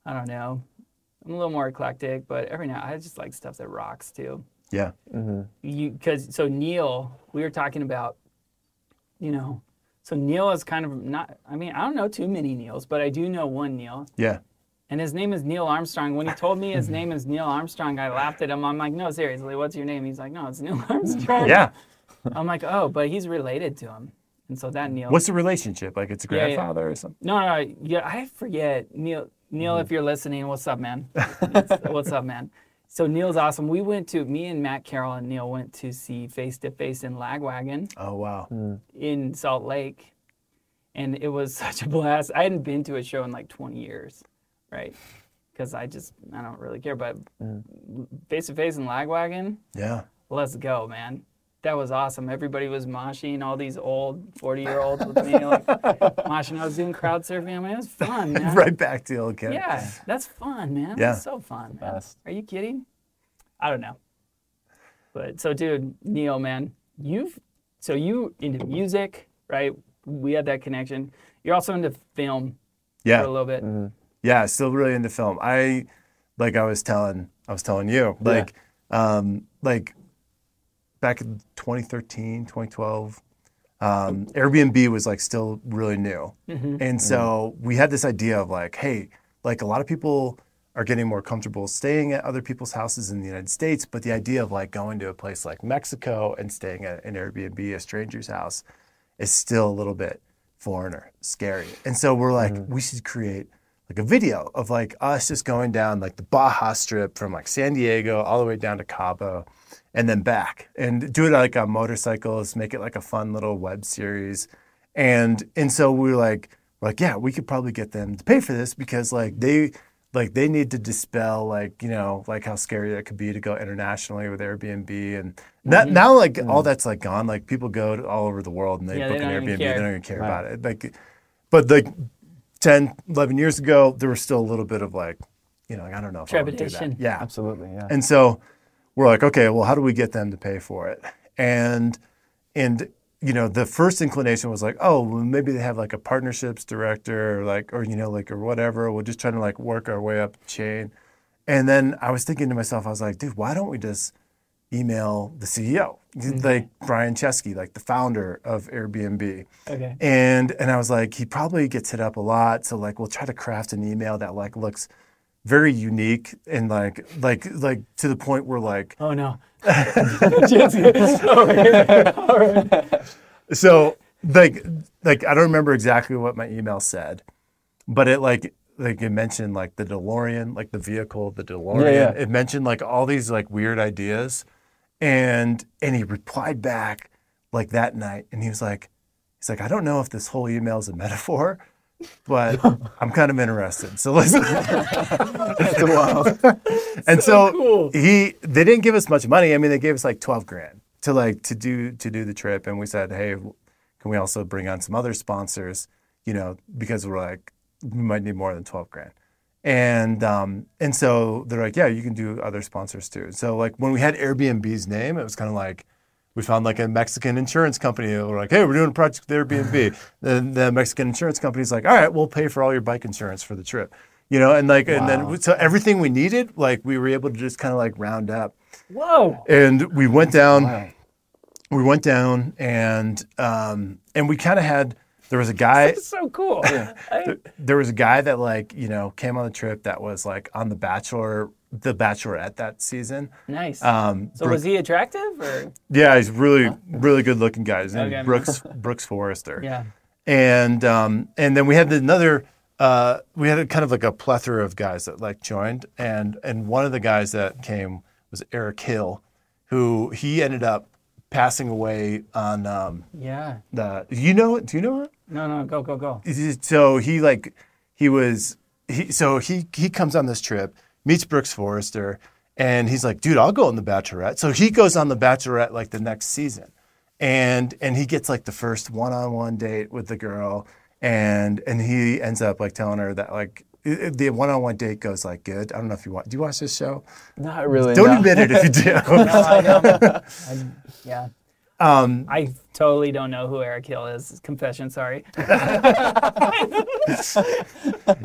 [0.05, 0.63] I don't know.
[1.25, 4.45] I'm a little more eclectic, but every now I just like stuff that rocks too
[4.71, 4.93] yeah
[5.63, 8.17] you because so Neal, we were talking about,
[9.19, 9.61] you know,
[10.03, 11.39] so Neal is kind of not.
[11.49, 14.39] I mean, I don't know too many Neils, but I do know one Neil, yeah
[14.89, 16.17] and his name is Neil Armstrong.
[16.17, 18.65] When he told me his name is Neil Armstrong, I laughed at him.
[18.65, 20.05] I'm like, no, seriously, what's your name?
[20.05, 21.49] He's like, no, it's Neil Armstrong.
[21.49, 21.71] yeah
[22.33, 24.13] I'm like, oh, but he's related to him,
[24.49, 25.11] and so that Neil.
[25.11, 26.55] what's the relationship like it's a Yeah, yeah.
[26.57, 28.95] grandfather or something No, no, no, yeah, I forget.
[28.97, 29.81] Neil, Neil, Mm-hmm.
[29.83, 31.09] if you're listening, what's up, man?
[31.91, 32.51] What's up, man?
[32.93, 33.69] So Neil's awesome.
[33.69, 37.05] We went to me and Matt Carroll and Neil went to see Face to Face
[37.05, 38.75] in Lagwagon oh wow hmm.
[38.99, 40.13] in Salt Lake,
[40.97, 42.33] and it was such a blast.
[42.35, 44.25] I hadn't been to a show in like 20 years,
[44.73, 44.93] right?
[45.53, 46.97] Because I just I don't really care.
[46.97, 47.61] But hmm.
[48.29, 51.23] Face to Face in Lagwagon, yeah let's go, man.
[51.63, 52.31] That was awesome.
[52.31, 56.59] Everybody was moshing, all these old 40 year olds with me, like moshing.
[56.59, 57.55] I was doing crowd surfing.
[57.57, 58.55] I mean, it was fun, man.
[58.55, 60.91] right back to the old Kenny Yeah, that's fun, man.
[60.97, 61.13] Yeah.
[61.13, 61.79] That's so fun.
[61.81, 61.95] man.
[61.95, 62.17] Best.
[62.25, 62.87] Are you kidding?
[63.61, 63.97] I don't know.
[65.13, 67.39] But so, dude, Neal, man, you've
[67.81, 69.73] so you into music, right?
[70.07, 71.13] We had that connection.
[71.45, 72.57] You're also into film
[73.05, 73.93] yeah for a little bit.
[74.23, 75.39] Yeah, still really into film.
[75.43, 75.87] I
[76.39, 78.55] like I was telling I was telling you like
[78.91, 79.95] um like
[81.01, 83.23] back in 2013, 2012
[83.81, 86.35] um, Airbnb was like still really new.
[86.83, 89.09] And so we had this idea of like, hey,
[89.43, 90.39] like a lot of people
[90.75, 94.13] are getting more comfortable staying at other people's houses in the United States, but the
[94.13, 97.81] idea of like going to a place like Mexico and staying at an Airbnb, a
[97.81, 98.63] stranger's house,
[99.19, 100.21] is still a little bit
[100.59, 101.67] foreigner, scary.
[101.85, 103.49] And so we're like, we should create
[103.89, 107.49] like a video of like us just going down like the Baja Strip from like
[107.49, 109.47] San Diego all the way down to Cabo
[109.95, 113.59] and then back and do it like on motorcycles, make it like a fun little
[113.59, 114.49] web series.
[114.95, 118.41] And and so we were like, like, yeah, we could probably get them to pay
[118.41, 119.73] for this because like they
[120.13, 123.41] like they need to dispel like you know like how scary it could be to
[123.41, 125.21] go internationally with Airbnb.
[125.21, 125.95] And that, mm-hmm.
[125.95, 126.63] now like all mm-hmm.
[126.63, 127.27] that's like gone.
[127.27, 129.59] Like people go to all over the world and they Yeah, book they an Airbnb.
[129.59, 130.63] they don't even care about it.
[130.63, 130.95] Like
[131.51, 131.87] but like
[132.61, 135.19] 10 11 years ago there was still a little bit of like
[135.69, 136.91] you know like, I don't know if I would do Trepidation.
[136.91, 137.19] that yeah.
[137.21, 137.71] Absolutely.
[137.73, 137.89] Yeah.
[137.91, 138.41] and so
[139.01, 141.03] we're like, okay, well, how do we get them to pay for it?
[141.39, 141.99] And
[142.55, 142.89] and
[143.23, 146.67] you know, the first inclination was like, oh, well, maybe they have like a partnerships
[146.67, 148.93] director, or like, or you know, like, or whatever.
[148.93, 150.93] We're just trying to like work our way up the chain.
[151.47, 154.15] And then I was thinking to myself, I was like, dude, why don't we just
[154.73, 156.39] email the CEO, mm-hmm.
[156.47, 159.47] like Brian Chesky, like the founder of Airbnb.
[159.67, 159.97] Okay.
[159.99, 163.09] And and I was like, he probably gets hit up a lot, so like we'll
[163.09, 164.89] try to craft an email that like looks
[165.45, 169.39] very unique and like like like to the point where like Oh no.
[173.53, 174.65] so like
[175.05, 177.23] like I don't remember exactly what my email said,
[177.89, 181.85] but it like like it mentioned like the DeLorean, like the vehicle, the DeLorean.
[181.85, 182.23] Yeah, yeah.
[182.23, 184.45] It mentioned like all these like weird ideas,
[185.01, 187.11] and and he replied back
[187.53, 188.91] like that night, and he was like,
[189.39, 191.59] he's like, I don't know if this whole email is a metaphor,
[192.27, 192.65] but
[193.01, 193.99] I'm kind of interested.
[193.99, 194.33] So let's.
[194.33, 196.39] That's wild.
[197.07, 197.91] and so, cool.
[197.93, 199.55] he they didn't give us much money.
[199.55, 202.35] I mean, they gave us like twelve grand to like to do to do the
[202.35, 205.89] trip, and we said, hey, can we also bring on some other sponsors?
[206.25, 209.13] You know, because we're like we might need more than twelve grand.
[209.63, 213.31] And um, and so they're like, yeah, you can do other sponsors too.
[213.33, 215.85] So like when we had Airbnb's name, it was kind of like
[216.35, 218.09] we found like a Mexican insurance company.
[218.09, 219.97] We're like, hey, we're doing a project with Airbnb.
[220.21, 223.43] then the Mexican insurance company's like, all right, we'll pay for all your bike insurance
[223.43, 223.93] for the trip.
[224.29, 227.37] You know, and like, and then so everything we needed, like we were able to
[227.37, 228.55] just kind of like round up.
[228.89, 229.43] Whoa.
[229.49, 230.89] And we went down Wow.
[231.73, 234.95] we went down and um, and we kind of had
[235.31, 236.61] there was a guy so cool.
[236.65, 240.25] I- there was a guy that like you know came on the trip that was
[240.25, 243.31] like on the Bachelor the Bachelorette that season.
[243.49, 243.83] nice.
[243.83, 245.73] Um, so Brooke- was he attractive or?
[245.89, 247.83] yeah, he's really really good looking guy.
[247.85, 248.23] His Okay.
[248.23, 249.61] Brooks Brooks Forester.
[249.63, 249.85] Yeah.
[250.27, 252.45] and um, and then we had another
[252.79, 256.39] uh, we had a kind of like a plethora of guys that like joined and
[256.43, 259.23] and one of the guys that came was Eric Hill
[259.67, 260.89] who he ended up
[261.31, 263.59] passing away on um, Yeah.
[263.73, 265.09] the you know do you know him?
[265.29, 266.21] No, no, go, go, go.
[266.63, 267.55] so he like
[267.95, 268.57] he was
[268.89, 270.75] he so he he comes on this trip
[271.11, 272.19] meets brooks forester
[272.57, 275.73] and he's like dude i'll go on the bachelorette so he goes on the bachelorette
[275.73, 276.71] like the next season
[277.19, 280.67] and and he gets like the first one-on-one date with the girl
[281.03, 285.43] and and he ends up like telling her that like the one-on-one date goes like
[285.43, 287.03] good i don't know if you want do you watch this show
[287.37, 287.95] Not really.
[287.95, 288.19] don't no.
[288.19, 288.91] admit it if you do
[289.25, 289.25] No,
[289.57, 289.85] I don't.
[290.05, 290.23] I,
[291.05, 291.29] yeah.
[291.81, 294.41] um I totally don't know who Eric Hill is.
[294.43, 295.25] Confession, sorry.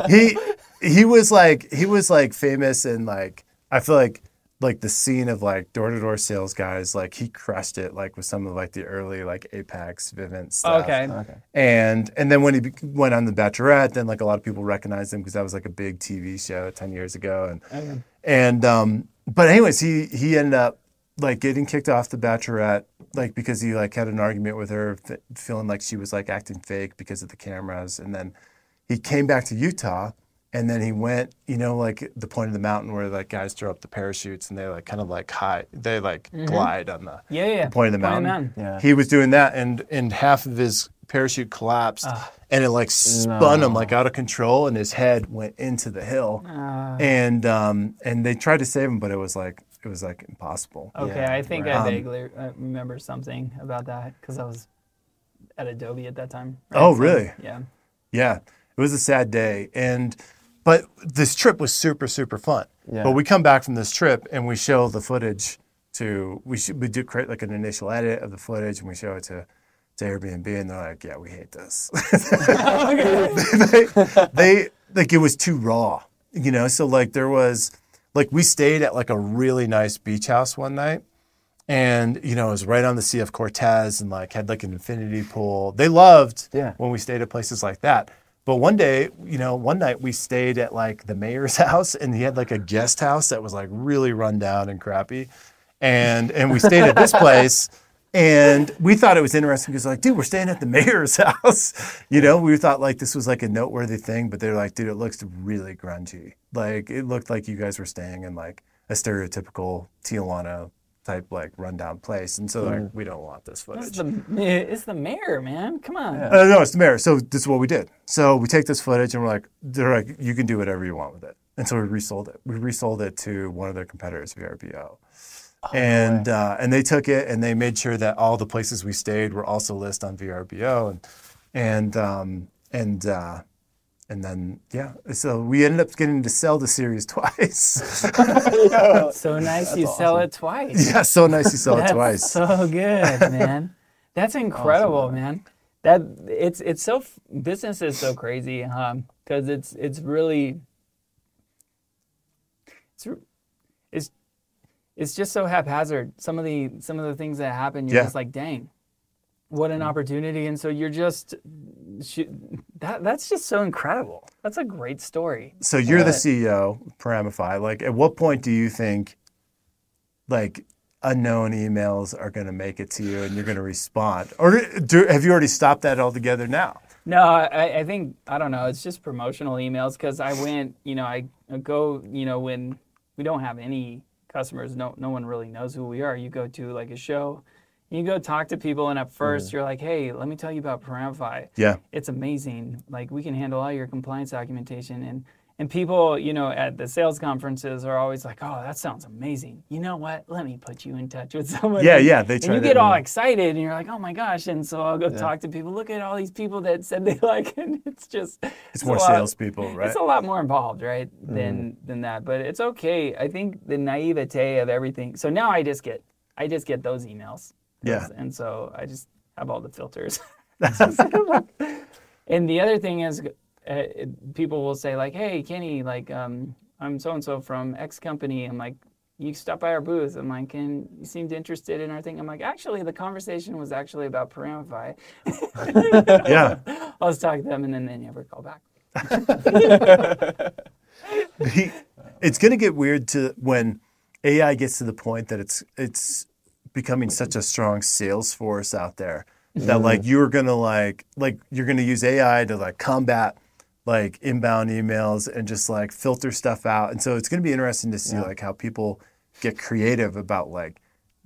[0.08, 0.38] he
[0.82, 4.22] he was like he was like famous and like I feel like
[4.62, 8.16] like the scene of like door to door sales guys like he crushed it like
[8.16, 10.84] with some of like the early like Apex Vivint stuff.
[10.84, 11.08] Okay.
[11.10, 11.36] Okay.
[11.54, 14.64] And and then when he went on the Bachelorette, then like a lot of people
[14.64, 17.50] recognized him because that was like a big TV show ten years ago.
[17.52, 18.02] And Okay.
[18.24, 20.80] and um, but anyways, he he ended up
[21.20, 24.98] like getting kicked off the Bachelorette, like because he like had an argument with her,
[25.10, 28.00] f- feeling like she was like acting fake because of the cameras.
[28.00, 28.34] And then
[28.88, 30.12] he came back to Utah,
[30.54, 33.54] and then he went, you know, like the point of the mountain where like guys
[33.54, 37.06] throw up the parachutes and they like kind of like high, they like glide on
[37.06, 37.70] the Yeah, yeah.
[37.70, 38.54] point of the Point of the mountain.
[38.58, 38.64] mountain.
[38.64, 38.82] Yeah.
[38.82, 42.08] He was doing that, and and half of his parachute collapsed,
[42.50, 46.04] and it like spun him like out of control, and his head went into the
[46.04, 49.90] hill, Uh, and um and they tried to save him, but it was like it
[49.90, 50.92] was like impossible.
[50.98, 51.76] okay, Yeah, I think right.
[51.76, 54.68] I Um, vaguely uh, remember something about that because I was
[55.58, 56.58] at Adobe at that time.
[56.74, 57.32] Oh, So, really?
[57.42, 57.62] Yeah.
[58.12, 58.38] Yeah,
[58.78, 60.16] it was a sad day, and
[60.64, 62.66] but this trip was super super fun.
[62.92, 63.04] Yeah.
[63.04, 65.58] But we come back from this trip and we show the footage
[65.94, 68.96] to we should we do create like an initial edit of the footage and we
[68.96, 69.46] show it to
[69.98, 71.90] to Airbnb and they're like, yeah, we hate this.
[73.72, 73.86] they,
[74.34, 76.68] they like it was too raw, you know.
[76.68, 77.72] So like there was
[78.16, 81.04] like we stayed at like a really nice beach house one night.
[81.68, 84.64] And you know, it was right on the Sea of Cortez, and like had like
[84.64, 85.72] an infinity pool.
[85.72, 86.74] They loved Yeah.
[86.78, 88.12] when we stayed at places like that.
[88.46, 92.14] But one day, you know, one night we stayed at like the mayor's house, and
[92.14, 95.28] he had like a guest house that was like really run down and crappy.
[95.82, 97.68] And and we stayed at this place,
[98.16, 101.74] and we thought it was interesting because like, dude, we're staying at the mayor's house.
[102.10, 104.88] You know, we thought like this was like a noteworthy thing, but they're like, dude,
[104.88, 106.34] it looks really grungy.
[106.54, 110.72] Like it looked like you guys were staying in like a stereotypical Tijuana
[111.04, 113.98] type like rundown place, and so like we don't want this It's footage.
[113.98, 115.80] the it's the mayor, man.
[115.80, 116.16] Come on.
[116.16, 116.98] Uh, no, it's the mayor.
[116.98, 117.90] So this is what we did.
[118.06, 120.96] So we take this footage and we're like, they're like, you can do whatever you
[120.96, 121.36] want with it.
[121.58, 122.40] And so we resold it.
[122.46, 124.98] We resold it to one of their competitors, VRBO.
[125.74, 128.94] And uh, and they took it and they made sure that all the places we
[128.94, 131.08] stayed were also listed on VRBO and
[131.54, 133.42] and um, and uh,
[134.10, 138.06] and then yeah, so we ended up getting to sell the series twice.
[139.14, 140.88] So nice you sell it twice.
[140.88, 142.32] yeah, so nice you sell it twice.
[142.32, 143.76] so good, man.
[144.14, 145.44] That's incredible, man.
[145.84, 147.04] That it's it's so
[147.42, 150.62] business is so crazy, um, because it's it's really
[152.96, 153.18] it's it's
[154.96, 156.14] it's just so haphazard.
[156.18, 158.04] Some of the some of the things that happen, you're Yeah.
[158.04, 158.70] just like, dang,
[159.50, 159.88] what an mm-hmm.
[159.88, 160.48] opportunity.
[160.48, 161.36] And so you're just
[162.04, 162.30] sh-
[162.80, 164.28] that that's just so incredible.
[164.42, 165.56] That's a great story.
[165.62, 167.58] So you're the CEO, Paramify.
[167.58, 169.18] Like, at what point do you think,
[170.28, 170.66] like,
[171.04, 174.62] unknown emails are going to make it to you and you're going to respond, or
[174.86, 176.80] do, have you already stopped that altogether now?
[177.06, 178.66] No, I, I think I don't know.
[178.66, 181.26] It's just promotional emails because I went, you know, I
[181.62, 182.80] go, you know, when
[183.18, 184.02] we don't have any
[184.36, 186.16] customers, no, no one really knows who we are.
[186.16, 187.42] You go to like a show,
[187.90, 189.24] you go talk to people, and at mm-hmm.
[189.24, 191.46] 1st you're like, hey, let me tell you about Paramify.
[191.56, 192.84] Yeah, It's amazing.
[192.90, 195.26] Like we can handle all your compliance documentation and.
[195.58, 199.64] And people, you know, at the sales conferences are always like, "Oh, that sounds amazing."
[199.70, 200.26] You know what?
[200.28, 201.86] Let me put you in touch with someone.
[201.86, 204.66] Yeah, yeah, they And you get all excited, and you're like, "Oh my gosh!" And
[204.68, 205.72] so I'll go talk to people.
[205.72, 207.58] Look at all these people that said they like, it.
[207.58, 209.88] and it's just it's a more salespeople, right?
[209.88, 211.88] It's a lot more involved, right, than mm.
[211.88, 212.26] than that.
[212.26, 213.16] But it's okay.
[213.16, 215.16] I think the naivete of everything.
[215.16, 216.04] So now I just get
[216.38, 217.54] I just get those emails.
[217.82, 218.08] Yeah.
[218.18, 220.20] And so I just have all the filters.
[222.28, 223.22] and the other thing is,
[223.68, 223.84] uh,
[224.34, 228.46] people will say like, "Hey, Kenny, like, um, I'm so and so from X company."
[228.46, 228.76] I'm like.
[229.18, 230.18] You stop by our booth.
[230.18, 232.20] I'm like, and you seemed interested in our thing.
[232.20, 234.92] I'm like, actually, the conversation was actually about Paramify.
[235.26, 236.58] yeah.
[236.68, 238.60] I was talking to them, and then they never call back.
[242.22, 243.80] It's going to get weird to when
[244.24, 246.26] AI gets to the point that it's it's
[246.74, 249.26] becoming such a strong sales force out there
[249.56, 253.38] that like you're going to like like you're going to use AI to like combat
[253.86, 256.92] like inbound emails and just like filter stuff out.
[256.92, 259.00] And so it's going to be interesting to see like how people
[259.42, 260.82] get creative about like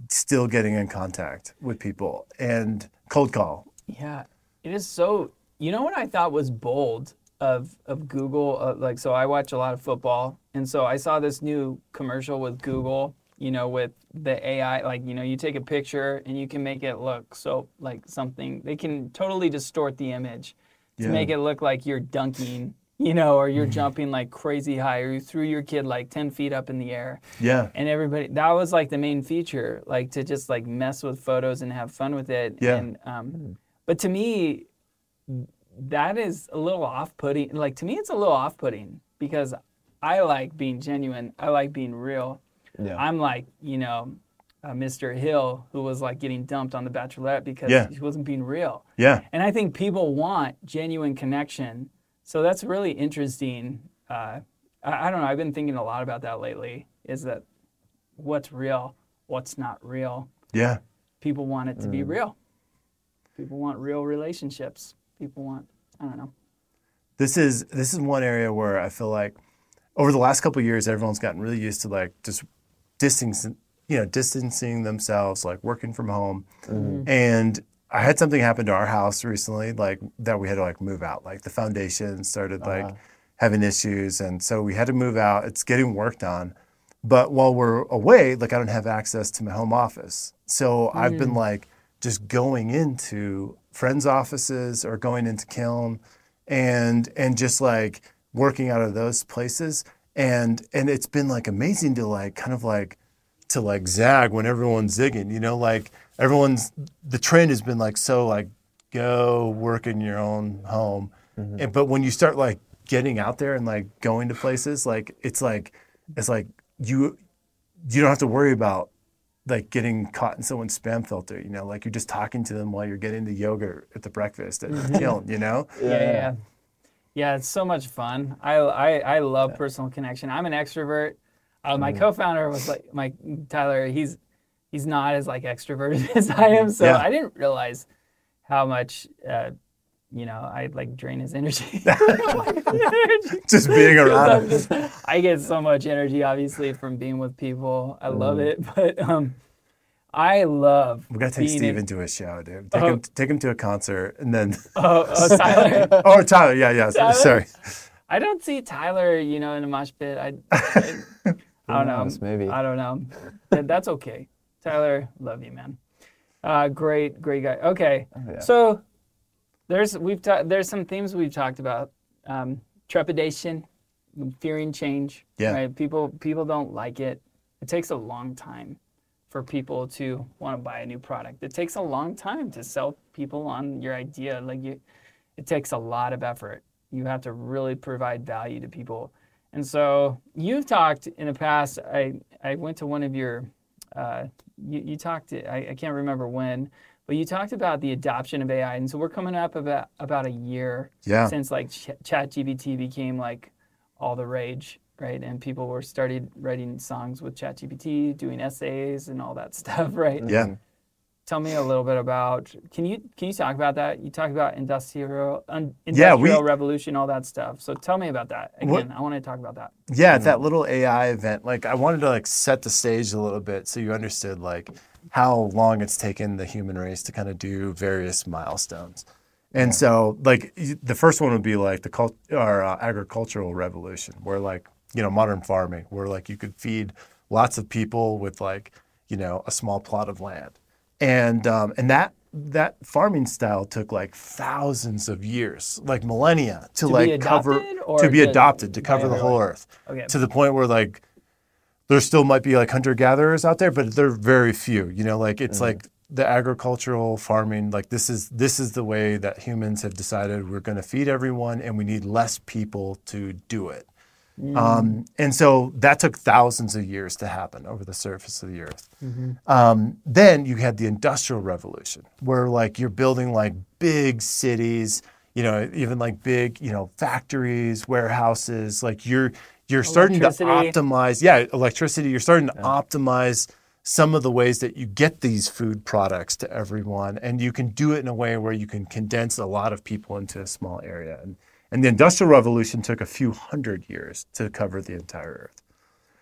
[0.09, 3.71] still getting in contact with people and cold call.
[3.87, 4.25] Yeah,
[4.63, 5.31] it is so.
[5.61, 8.57] You know what I thought was bold of of Google?
[8.61, 11.81] Uh, like, so I watch a lot of football, and so I saw this new
[11.91, 13.15] commercial with Google.
[13.37, 16.61] You know, with the AI, like you know, you take a picture and you can
[16.61, 18.61] make it look so like something.
[18.63, 20.55] They can totally distort the image
[20.99, 21.11] to Yeah.
[21.11, 22.73] make it look like you're dunking.
[23.01, 26.29] You know, or you're jumping like crazy high, or you threw your kid like ten
[26.29, 27.69] feet up in the air Yeah.
[27.73, 31.61] and everybody that was like the main feature like to just like mess with photos
[31.61, 32.75] and have fun with it Yeah.
[32.75, 34.65] and um but to me
[35.77, 39.53] that is a little off-putting like to me it's a little off-putting because
[40.01, 42.41] i like being genuine i like being real
[42.77, 42.97] Yeah.
[42.97, 44.15] i'm like you know
[44.63, 47.87] uh, mr hill who was like getting dumped on the bachelorette because Yeah.
[47.89, 49.21] he wasn't being real Yeah.
[49.31, 51.89] and I think people want genuine connection.
[52.23, 53.81] So that's really interesting.
[54.09, 54.41] Uh,
[54.83, 55.27] I, I don't know.
[55.27, 56.87] I've been thinking a lot about that lately.
[57.05, 57.43] Is that
[58.17, 58.95] what's real,
[59.27, 60.27] what's not real?
[60.53, 60.77] Yeah.
[61.21, 62.35] People want it to be real.
[63.35, 64.95] People want real relationships.
[65.19, 65.67] People want,
[65.99, 66.33] I don't know.
[67.17, 69.35] this is this is one area where I feel like
[69.95, 72.43] over the last couple of years, everyone's gotten really used to like just
[72.99, 73.57] distancing,
[73.89, 76.45] you know, distancing themselves, like working from home.
[76.63, 77.09] Mm-hmm.
[77.09, 77.59] And
[77.91, 81.01] I had something happen to our house recently, like that we had to like move
[81.01, 81.25] out.
[81.25, 82.95] Like the foundation started like uh-huh.
[83.37, 85.45] having issues, and so we had to move out.
[85.45, 86.53] It's getting worked on.
[87.03, 90.33] But while we're away, like I don't have access to my home office.
[90.45, 91.37] So I've been mm.
[91.37, 91.67] like
[91.99, 95.99] just going into friends' offices or going into Kiln
[96.47, 98.01] and and just like
[98.33, 99.83] working out of those places.
[100.15, 102.98] And and it's been like amazing to like kind of like
[103.49, 106.71] to like zag when everyone's zigging, you know, like everyone's
[107.07, 108.47] the trend has been like so like
[108.91, 111.11] go work in your own home.
[111.37, 111.59] Mm-hmm.
[111.61, 115.15] And, but when you start like getting out there and like going to places, like
[115.21, 115.73] it's like
[116.15, 116.47] it's like
[116.79, 117.17] you
[117.89, 118.89] you don't have to worry about
[119.47, 122.71] like getting caught in someone's spam filter, you know, like you're just talking to them
[122.71, 125.31] while you're getting the yogurt at the breakfast at Kiln, mm-hmm.
[125.31, 125.67] you know?
[125.81, 126.35] Yeah, yeah, yeah.
[127.15, 128.37] Yeah, it's so much fun.
[128.41, 130.29] I, I, I love personal connection.
[130.29, 131.15] I'm an extrovert.
[131.69, 133.13] Uh, my co-founder was like, my
[133.49, 133.87] Tyler.
[133.87, 134.17] He's
[134.71, 136.97] he's not as like extroverted as I am, so Yeah.
[136.97, 137.87] I didn't realize
[138.43, 139.51] how much uh,
[140.11, 141.81] you know I like drain his energy.
[143.47, 144.49] Just being around.
[144.51, 144.89] him.
[145.05, 147.97] I get so much energy, obviously, from being with people.
[148.01, 149.35] I love it, but um,
[150.13, 151.05] I love.
[151.09, 152.71] We gotta take being Steve in- into a show, dude.
[152.71, 152.87] Take Oh.
[152.93, 154.55] him, take him to a concert, and then.
[154.75, 155.87] Oh, oh, Tyler.
[156.05, 156.89] oh, Tyler, yeah, yeah.
[156.91, 157.13] Tyler?
[157.13, 157.45] Sorry.
[158.11, 160.17] I don't see Tyler, you know, in a mosh pit.
[160.17, 161.33] I, I,
[161.69, 162.17] I don't know.
[162.21, 162.49] maybe.
[162.49, 163.01] I don't know.
[163.49, 164.27] That- That's okay.
[164.63, 165.77] Tyler, love you, man.
[166.43, 167.55] Uh, great, great guy.
[167.55, 168.39] Okay, yeah.
[168.39, 168.81] so
[169.67, 171.91] there's we've ta- there's some themes we've talked about.
[172.27, 173.65] Um, trepidation,
[174.39, 175.25] fearing change.
[175.37, 175.51] Yeah.
[175.53, 175.75] Right?
[175.75, 177.21] People people don't like it.
[177.61, 178.77] It takes a long time
[179.29, 181.43] for people to want to buy a new product.
[181.43, 184.41] It takes a long time to sell people on your idea.
[184.41, 184.79] Like you,
[185.37, 186.63] it takes a lot of effort.
[186.91, 189.13] You have to really provide value to people.
[189.53, 191.79] And so you've talked in the past.
[191.79, 193.45] I I went to one of your.
[193.95, 194.25] Uh,
[194.57, 195.33] you, you talked.
[195.33, 196.69] I, I can't remember when,
[197.07, 200.25] but you talked about the adoption of AI, and so we're coming up about about
[200.27, 201.27] a year Yeah.
[201.27, 203.51] since like Ch- ChatGPT became like
[203.99, 205.21] all the rage, right?
[205.23, 210.23] And people were started writing songs with ChatGPT, doing essays and all that stuff, right?
[210.29, 210.55] Yeah.
[211.29, 212.51] Tell me a little bit about.
[212.71, 213.99] Can you can you talk about that?
[214.03, 217.61] You talk about industrial un, Yeah, industrial we- revolution, all that stuff.
[217.61, 218.91] So tell me about that What- again.
[218.97, 219.69] I want to talk about that.
[219.93, 223.21] Yeah, at that little AI event, like I wanted to like set the stage a
[223.21, 224.71] little bit so you understood like
[225.11, 229.05] how long it's taken the human race to kind of do various milestones.
[229.53, 234.15] And so like the first one would be like the cult or uh, agricultural revolution
[234.23, 236.91] where like, you know, modern farming where like you could feed
[237.29, 238.71] lots of people with like,
[239.09, 240.57] you know, a small plot of land.
[241.01, 246.87] And um, and that that farming style took like thousands of years, like millennia to,
[246.87, 247.59] be like cover
[247.97, 250.05] to be adopted to cover the whole earth Okay.
[250.07, 251.01] to the point where like
[251.87, 254.89] there still might be like hunter gatherers out there, but they're very few.
[254.89, 257.71] You know, like it's like the agricultural farming.
[257.71, 261.07] Like this is this is the way that humans have decided we're going to feed
[261.07, 263.87] everyone, and we need less people to do it.
[264.55, 268.61] Um, and so that took thousands of years to happen over the surface of the
[268.61, 268.87] earth.
[269.47, 275.01] Um, then you had the industrial revolution, where like you're building like big cities,
[275.33, 278.81] you know, even like big, you know, factories, warehouses.
[278.81, 279.31] Like you're
[279.67, 282.09] you're starting to optimize, yeah, electricity.
[282.09, 283.47] You're starting to optimize
[283.83, 287.69] some of the ways that you get these food products to everyone, and you can
[287.69, 290.47] do it in a way where you can condense a lot of people into a
[290.47, 291.19] small area.
[291.23, 291.35] And
[291.71, 295.61] and the industrial revolution took a few hundred years to cover the entire earth.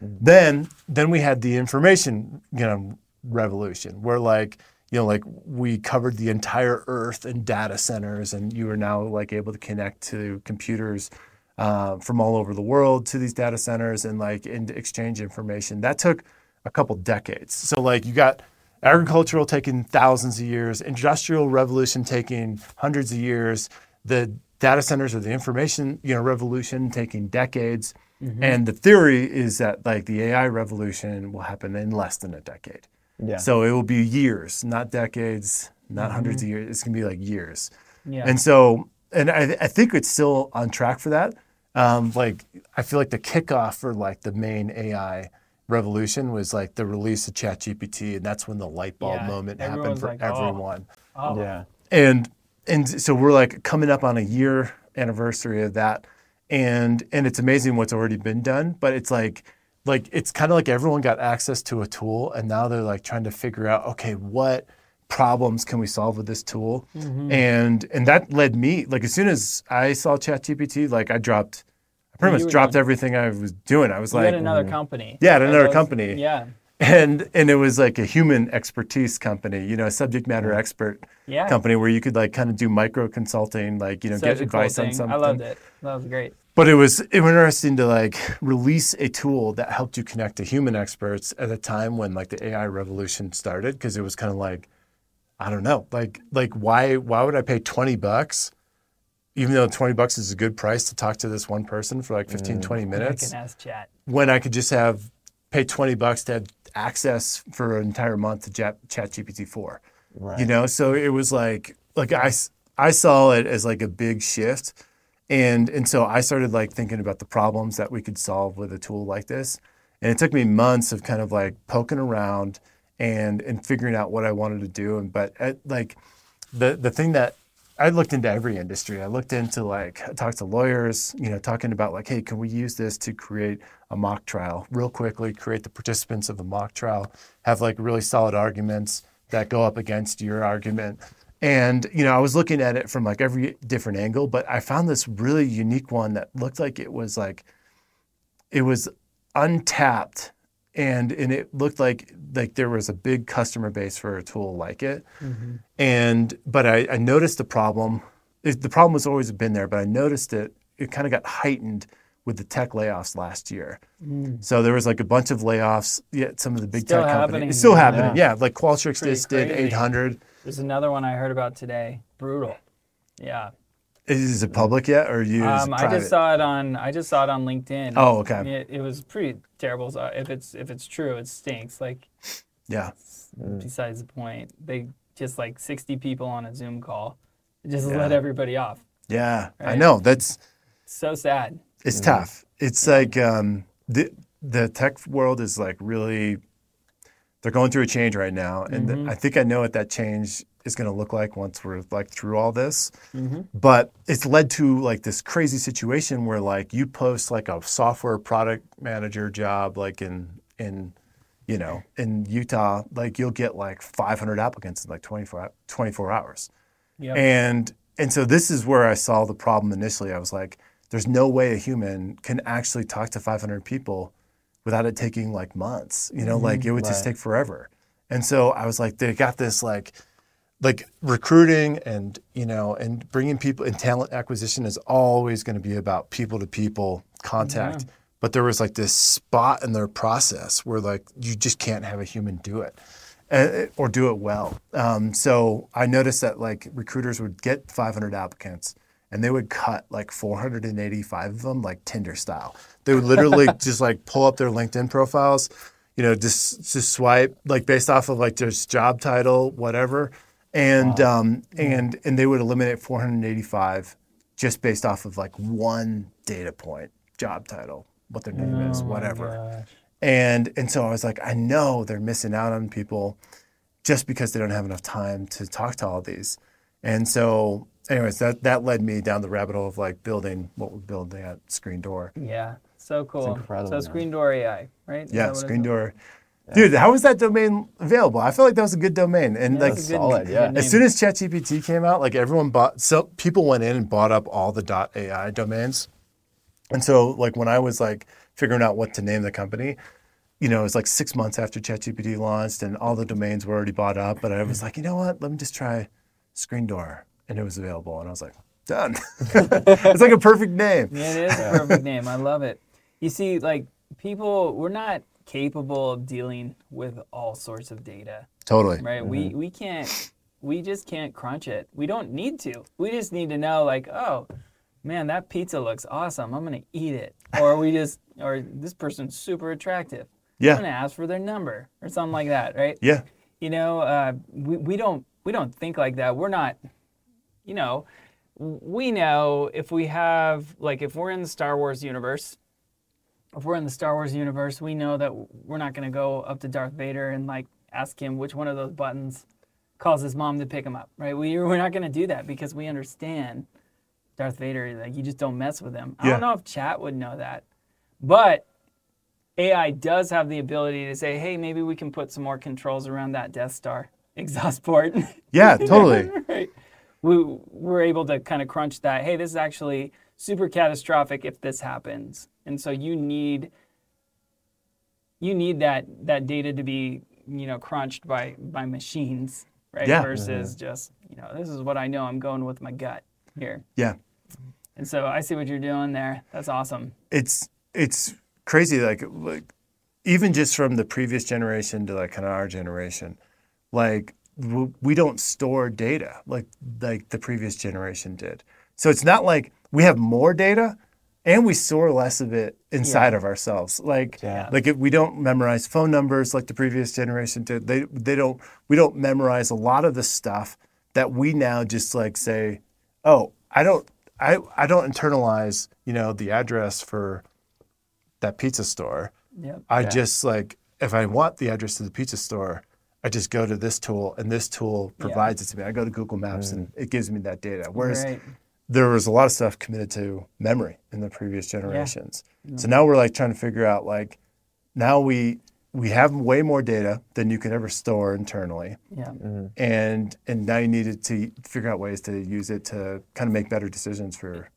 [0.01, 4.59] Then then we had the information, you know, revolution where like
[4.91, 9.01] you know like we covered the entire earth in data centers and you are now
[9.01, 11.09] like able to connect to computers
[11.57, 15.81] uh, from all over the world to these data centers and like and exchange information.
[15.81, 16.23] That took
[16.63, 17.55] a couple decades.
[17.55, 18.43] So like you got
[18.83, 23.69] agricultural taking thousands of years industrial revolution taking hundreds of years
[24.05, 27.93] the data centers or the information you know revolution taking decades.
[28.41, 32.41] And the theory is that like the ai revolution will happen in less than a
[32.41, 32.87] decade.
[33.19, 33.37] Yeah.
[33.37, 36.69] so it will be years not decades not hundreds of years.
[36.69, 37.69] It's going to be like years.
[38.05, 38.25] Yeah.
[38.27, 41.33] and so and I, I think it's still on track for that.
[41.75, 45.29] Um, like i feel like the kickoff for like the main ai
[45.67, 49.59] revolution was like the release of ChatGPT, and that's when the light bulb Yeah, moment
[49.61, 50.47] happened for like, oh.
[50.47, 50.87] everyone.
[51.15, 51.65] oh, yeah.
[51.91, 52.29] and
[52.67, 56.05] and so we're like coming up on a year anniversary of that
[56.49, 59.43] and and it's amazing what's already been done but it's like
[59.85, 63.03] like it's kind of like everyone got access to a tool and now they're like
[63.03, 64.67] trying to figure out okay what
[65.09, 67.31] problems can we solve with this tool Mm-hmm.
[67.31, 71.63] and and that led me like as soon as i saw ChatGPT like i dropped
[72.13, 72.79] i pretty You much dropped done.
[72.81, 75.17] everything i was doing i was you like had another company.
[75.21, 76.15] Yeah, at another company.
[76.15, 76.47] Yeah.
[76.79, 81.03] And and it was like a human expertise company you know a subject matter expert
[81.25, 81.49] Yeah.
[81.49, 84.33] company where you could like kind of do micro consulting like you know Such get
[84.35, 85.57] a cool advice on something I loved it.
[85.81, 86.33] That was great.
[86.53, 90.35] but it was it was interesting to like release a tool that helped you connect
[90.37, 94.15] to human experts at a time when like the ai revolution started because it was
[94.15, 94.69] kind of like
[95.39, 98.51] i don't know like like why why would i pay 20 bucks
[99.35, 102.13] even though 20 bucks is a good price to talk to this one person for
[102.15, 102.61] like 15 mm.
[102.61, 103.89] 20 I minutes can ask chat.
[104.05, 105.11] when I could just have
[105.51, 109.81] pay 20 bucks to have access for an entire month to Chat GPT 4.
[110.15, 110.39] Right.
[110.39, 112.31] You know, so it was like like I,
[112.77, 114.73] I saw it as like a big shift
[115.29, 118.71] and and so I started like thinking about the problems that we could solve with
[118.71, 119.59] a tool like this.
[120.01, 122.59] And it took me months of kind of like poking around
[122.99, 125.97] and and figuring out what I wanted to do and but at, like
[126.53, 127.35] the the thing that
[127.79, 129.01] I looked into every industry.
[129.01, 132.49] I looked into like talked to lawyers, you know, talking about like, hey, can we
[132.49, 133.59] use this to create
[133.91, 137.11] a mock trial real quickly, create the participants of a mock trial,
[137.43, 140.99] have like really solid arguments that go up against your argument.
[141.41, 144.59] And you know, I was looking at it from like every different angle, but I
[144.59, 147.43] found this really unique one that looked like it was like
[148.49, 148.89] it was
[149.35, 150.31] untapped
[150.77, 154.55] and and it looked like like there was a big customer base for a tool
[154.55, 155.55] like it mm-hmm.
[155.77, 158.01] and but I, I noticed the problem
[158.43, 161.25] it, the problem has always been there but i noticed it it kind of got
[161.25, 161.87] heightened
[162.25, 164.41] with the tech layoffs last year mm.
[164.43, 167.09] so there was like a bunch of layoffs yeah some of the big Still tech
[167.09, 167.31] happening.
[167.31, 171.13] companies it's still happening yeah, like qualtrics Pretty just did 800 There's another one I
[171.13, 171.99] heard about today.
[172.17, 172.55] Brutal.
[173.19, 173.49] Yeah.
[174.07, 176.75] Is it public yet or you Um, I just saw it on.
[176.75, 177.93] I just saw it on LinkedIn.
[177.95, 178.41] Oh, okay.
[178.61, 179.91] It, it was pretty terrible.
[179.91, 181.81] So if it's if it's true, it stinks.
[181.81, 182.07] Like
[182.67, 182.91] yeah
[183.59, 187.17] besides the point, they just like 60 people on a Zoom call,
[187.67, 187.97] just Yeah.
[187.97, 188.79] let everybody off.
[189.09, 190.37] yeah i know that's
[190.85, 191.59] So sad.
[191.85, 192.43] It's tough.
[192.59, 196.37] It's like um, the the tech world is like really.
[197.41, 199.89] They're going through a change right now, and th- I think I know what that
[199.91, 202.91] change is going to look like once we're like through all this.
[203.15, 203.41] Mm-hmm.
[203.53, 208.19] But it's led to like this crazy situation where like you post like a software
[208.19, 210.93] product manager job like in in
[211.47, 216.51] you know in Utah, like you'll get like 500 applicants in like 24 24 hours.
[216.99, 217.17] Yep.
[217.17, 220.13] And and so this is where I saw the problem initially.
[220.13, 220.59] I was like,
[220.91, 224.13] there's no way a human can actually talk to 500 people
[224.65, 226.11] without it taking like months.
[226.13, 226.69] You know, like mm-hmm.
[226.69, 227.69] it would just take forever.
[228.09, 229.93] And so I was like, they got this like
[230.61, 235.61] like recruiting and you know and bringing people and talent acquisition is always going to
[235.61, 237.85] be about people to people contact.
[238.19, 241.99] But there was like this spot in their process where like you just can't have
[241.99, 242.79] a human do it
[243.29, 244.59] uh, or do it well.
[244.73, 248.73] Um, so i noticed that like recruiters would get 500 applicants
[249.11, 252.55] and they would cut like 485 of them like tinder style.
[252.85, 255.49] They would literally just like pull up their linkedin profiles
[255.95, 260.11] you know just just swipe like based off of like their job title whatever
[260.53, 263.95] and um, and and they would eliminate 485
[264.35, 269.65] just based off of like one data point, job title, what their name is, whatever.
[270.01, 273.17] And and so I was like, I know they're missing out on people
[273.83, 276.37] just because they don't have enough time to talk to all these.
[276.83, 280.71] And so, anyways, that that led me down the rabbit hole of like building what
[280.71, 282.11] we're building at ScreenDoor.
[282.15, 283.39] Yeah, so cool.
[283.47, 283.79] so.
[283.79, 285.05] ScreenDoor AI, right?
[285.05, 285.95] Is Yeah, Screen Door.
[286.53, 288.19] Dude, how was that domain available?
[288.21, 289.35] I feel like that was a good domain.
[289.35, 290.45] And Yeah, like good- solid, good yeah.
[290.47, 290.57] name.
[290.57, 294.11] As soon as ChatGPT came out, like everyone bought, so people went in and bought
[294.13, 294.63] up all the
[294.95, 295.89] .ai domains.
[296.71, 299.75] And so, like when I was like figuring out what to name the company,
[300.39, 303.55] you know, it was like six months after ChatGPT launched, and all the domains were
[303.55, 304.21] already bought up.
[304.21, 305.21] But I was like, you know what?
[305.21, 305.87] Let me just try
[306.35, 308.33] ScreenDoor, and it was available, and I was like,
[308.65, 308.95] done.
[309.33, 310.89] it's like a perfect name.
[310.91, 312.07] Yeah, it is a perfect name.
[312.07, 312.61] I love it.
[312.99, 313.65] You see, like
[313.97, 318.81] people, we're not capable of dealing with all sorts of data, Totally.
[318.81, 319.05] right?
[319.05, 320.11] We we can't.
[320.41, 321.67] We just can't crunch it.
[321.73, 322.63] We don't need to.
[322.79, 324.27] We just need to know, like, oh,
[324.83, 326.33] man, that pizza looks awesome.
[326.33, 327.15] I'm gonna eat it.
[327.39, 330.07] Or we just, or this person's super attractive.
[330.39, 330.51] Yeah.
[330.53, 332.77] I'm gonna ask for their number or something like that, right?
[332.81, 333.01] Yeah.
[333.39, 336.57] you know uh, we, we don't we don't think like that we're not
[337.45, 337.85] you know
[338.39, 342.37] we know if we have like if we're in the star wars universe
[343.37, 346.21] if we're in the star wars universe we know that we're not going to go
[346.21, 349.25] up to darth vader and like ask him which one of those buttons
[349.77, 352.25] calls his mom to pick him up right we, we're not going to do that
[352.25, 353.45] because we understand
[354.17, 356.95] darth vader like you just don't mess with him i don't know if chat would
[356.95, 357.43] know that
[358.01, 358.45] but
[359.37, 362.87] AI does have the ability to say, hey, maybe we can put some more controls
[362.87, 364.95] around that Death Star exhaust port.
[365.31, 365.57] Yeah.
[365.57, 366.09] Totally.
[366.27, 366.49] right.
[367.03, 369.03] We, we're able to kind of crunch that.
[369.03, 372.27] Hey, this is actually super catastrophic if this happens.
[372.45, 373.51] And so you need
[375.19, 379.87] you need that that data to be, you know, crunched by by machines, right?
[379.87, 380.01] Yeah.
[380.01, 380.65] Versus mm-hmm.
[380.65, 382.03] just, you know, this is what I know.
[382.03, 383.03] I'm going with my gut
[383.39, 383.63] here.
[383.75, 383.95] Yeah.
[384.75, 386.23] And so I see what you're doing there.
[386.33, 386.91] That's awesome.
[387.11, 388.15] it's it's
[388.45, 389.53] crazy like like
[390.03, 393.17] even just from the previous generation to like kind of our generation
[393.71, 394.15] like
[394.81, 396.45] we don't store data like
[396.81, 398.43] like the previous generation did
[398.75, 400.77] so it's not like we have more data
[401.25, 403.79] and we store less of it inside of ourselves.
[403.79, 404.49] Like Yeah.
[404.51, 408.39] like if we don't memorize phone numbers like the previous generation did they they don't
[408.67, 410.57] we don't memorize a lot of the stuff
[410.93, 412.61] that we now just like say
[413.03, 413.87] oh i don't
[414.19, 417.23] i i don't internalize you know the address for
[418.21, 419.11] that pizza store.
[419.39, 419.61] Yep.
[419.69, 422.63] i just like if i want the address to the pizza store
[423.03, 425.63] i just go to this tool and this tool provides it to me.
[425.63, 427.69] I go to google maps and it gives me that data.
[427.71, 428.21] Whereas Right.
[428.69, 432.23] There was a lot of stuff committed to memory in the previous generations.
[432.57, 432.69] So mm.
[432.69, 434.19] now we're like trying to figure out like
[434.75, 435.39] now we
[435.73, 438.77] we have way more data than you can ever store internally.
[438.95, 439.05] Yeah.
[439.05, 439.47] Mm-hmm.
[439.57, 443.33] And and now you needed to figure out ways to use it to kind of
[443.33, 444.49] make better decisions for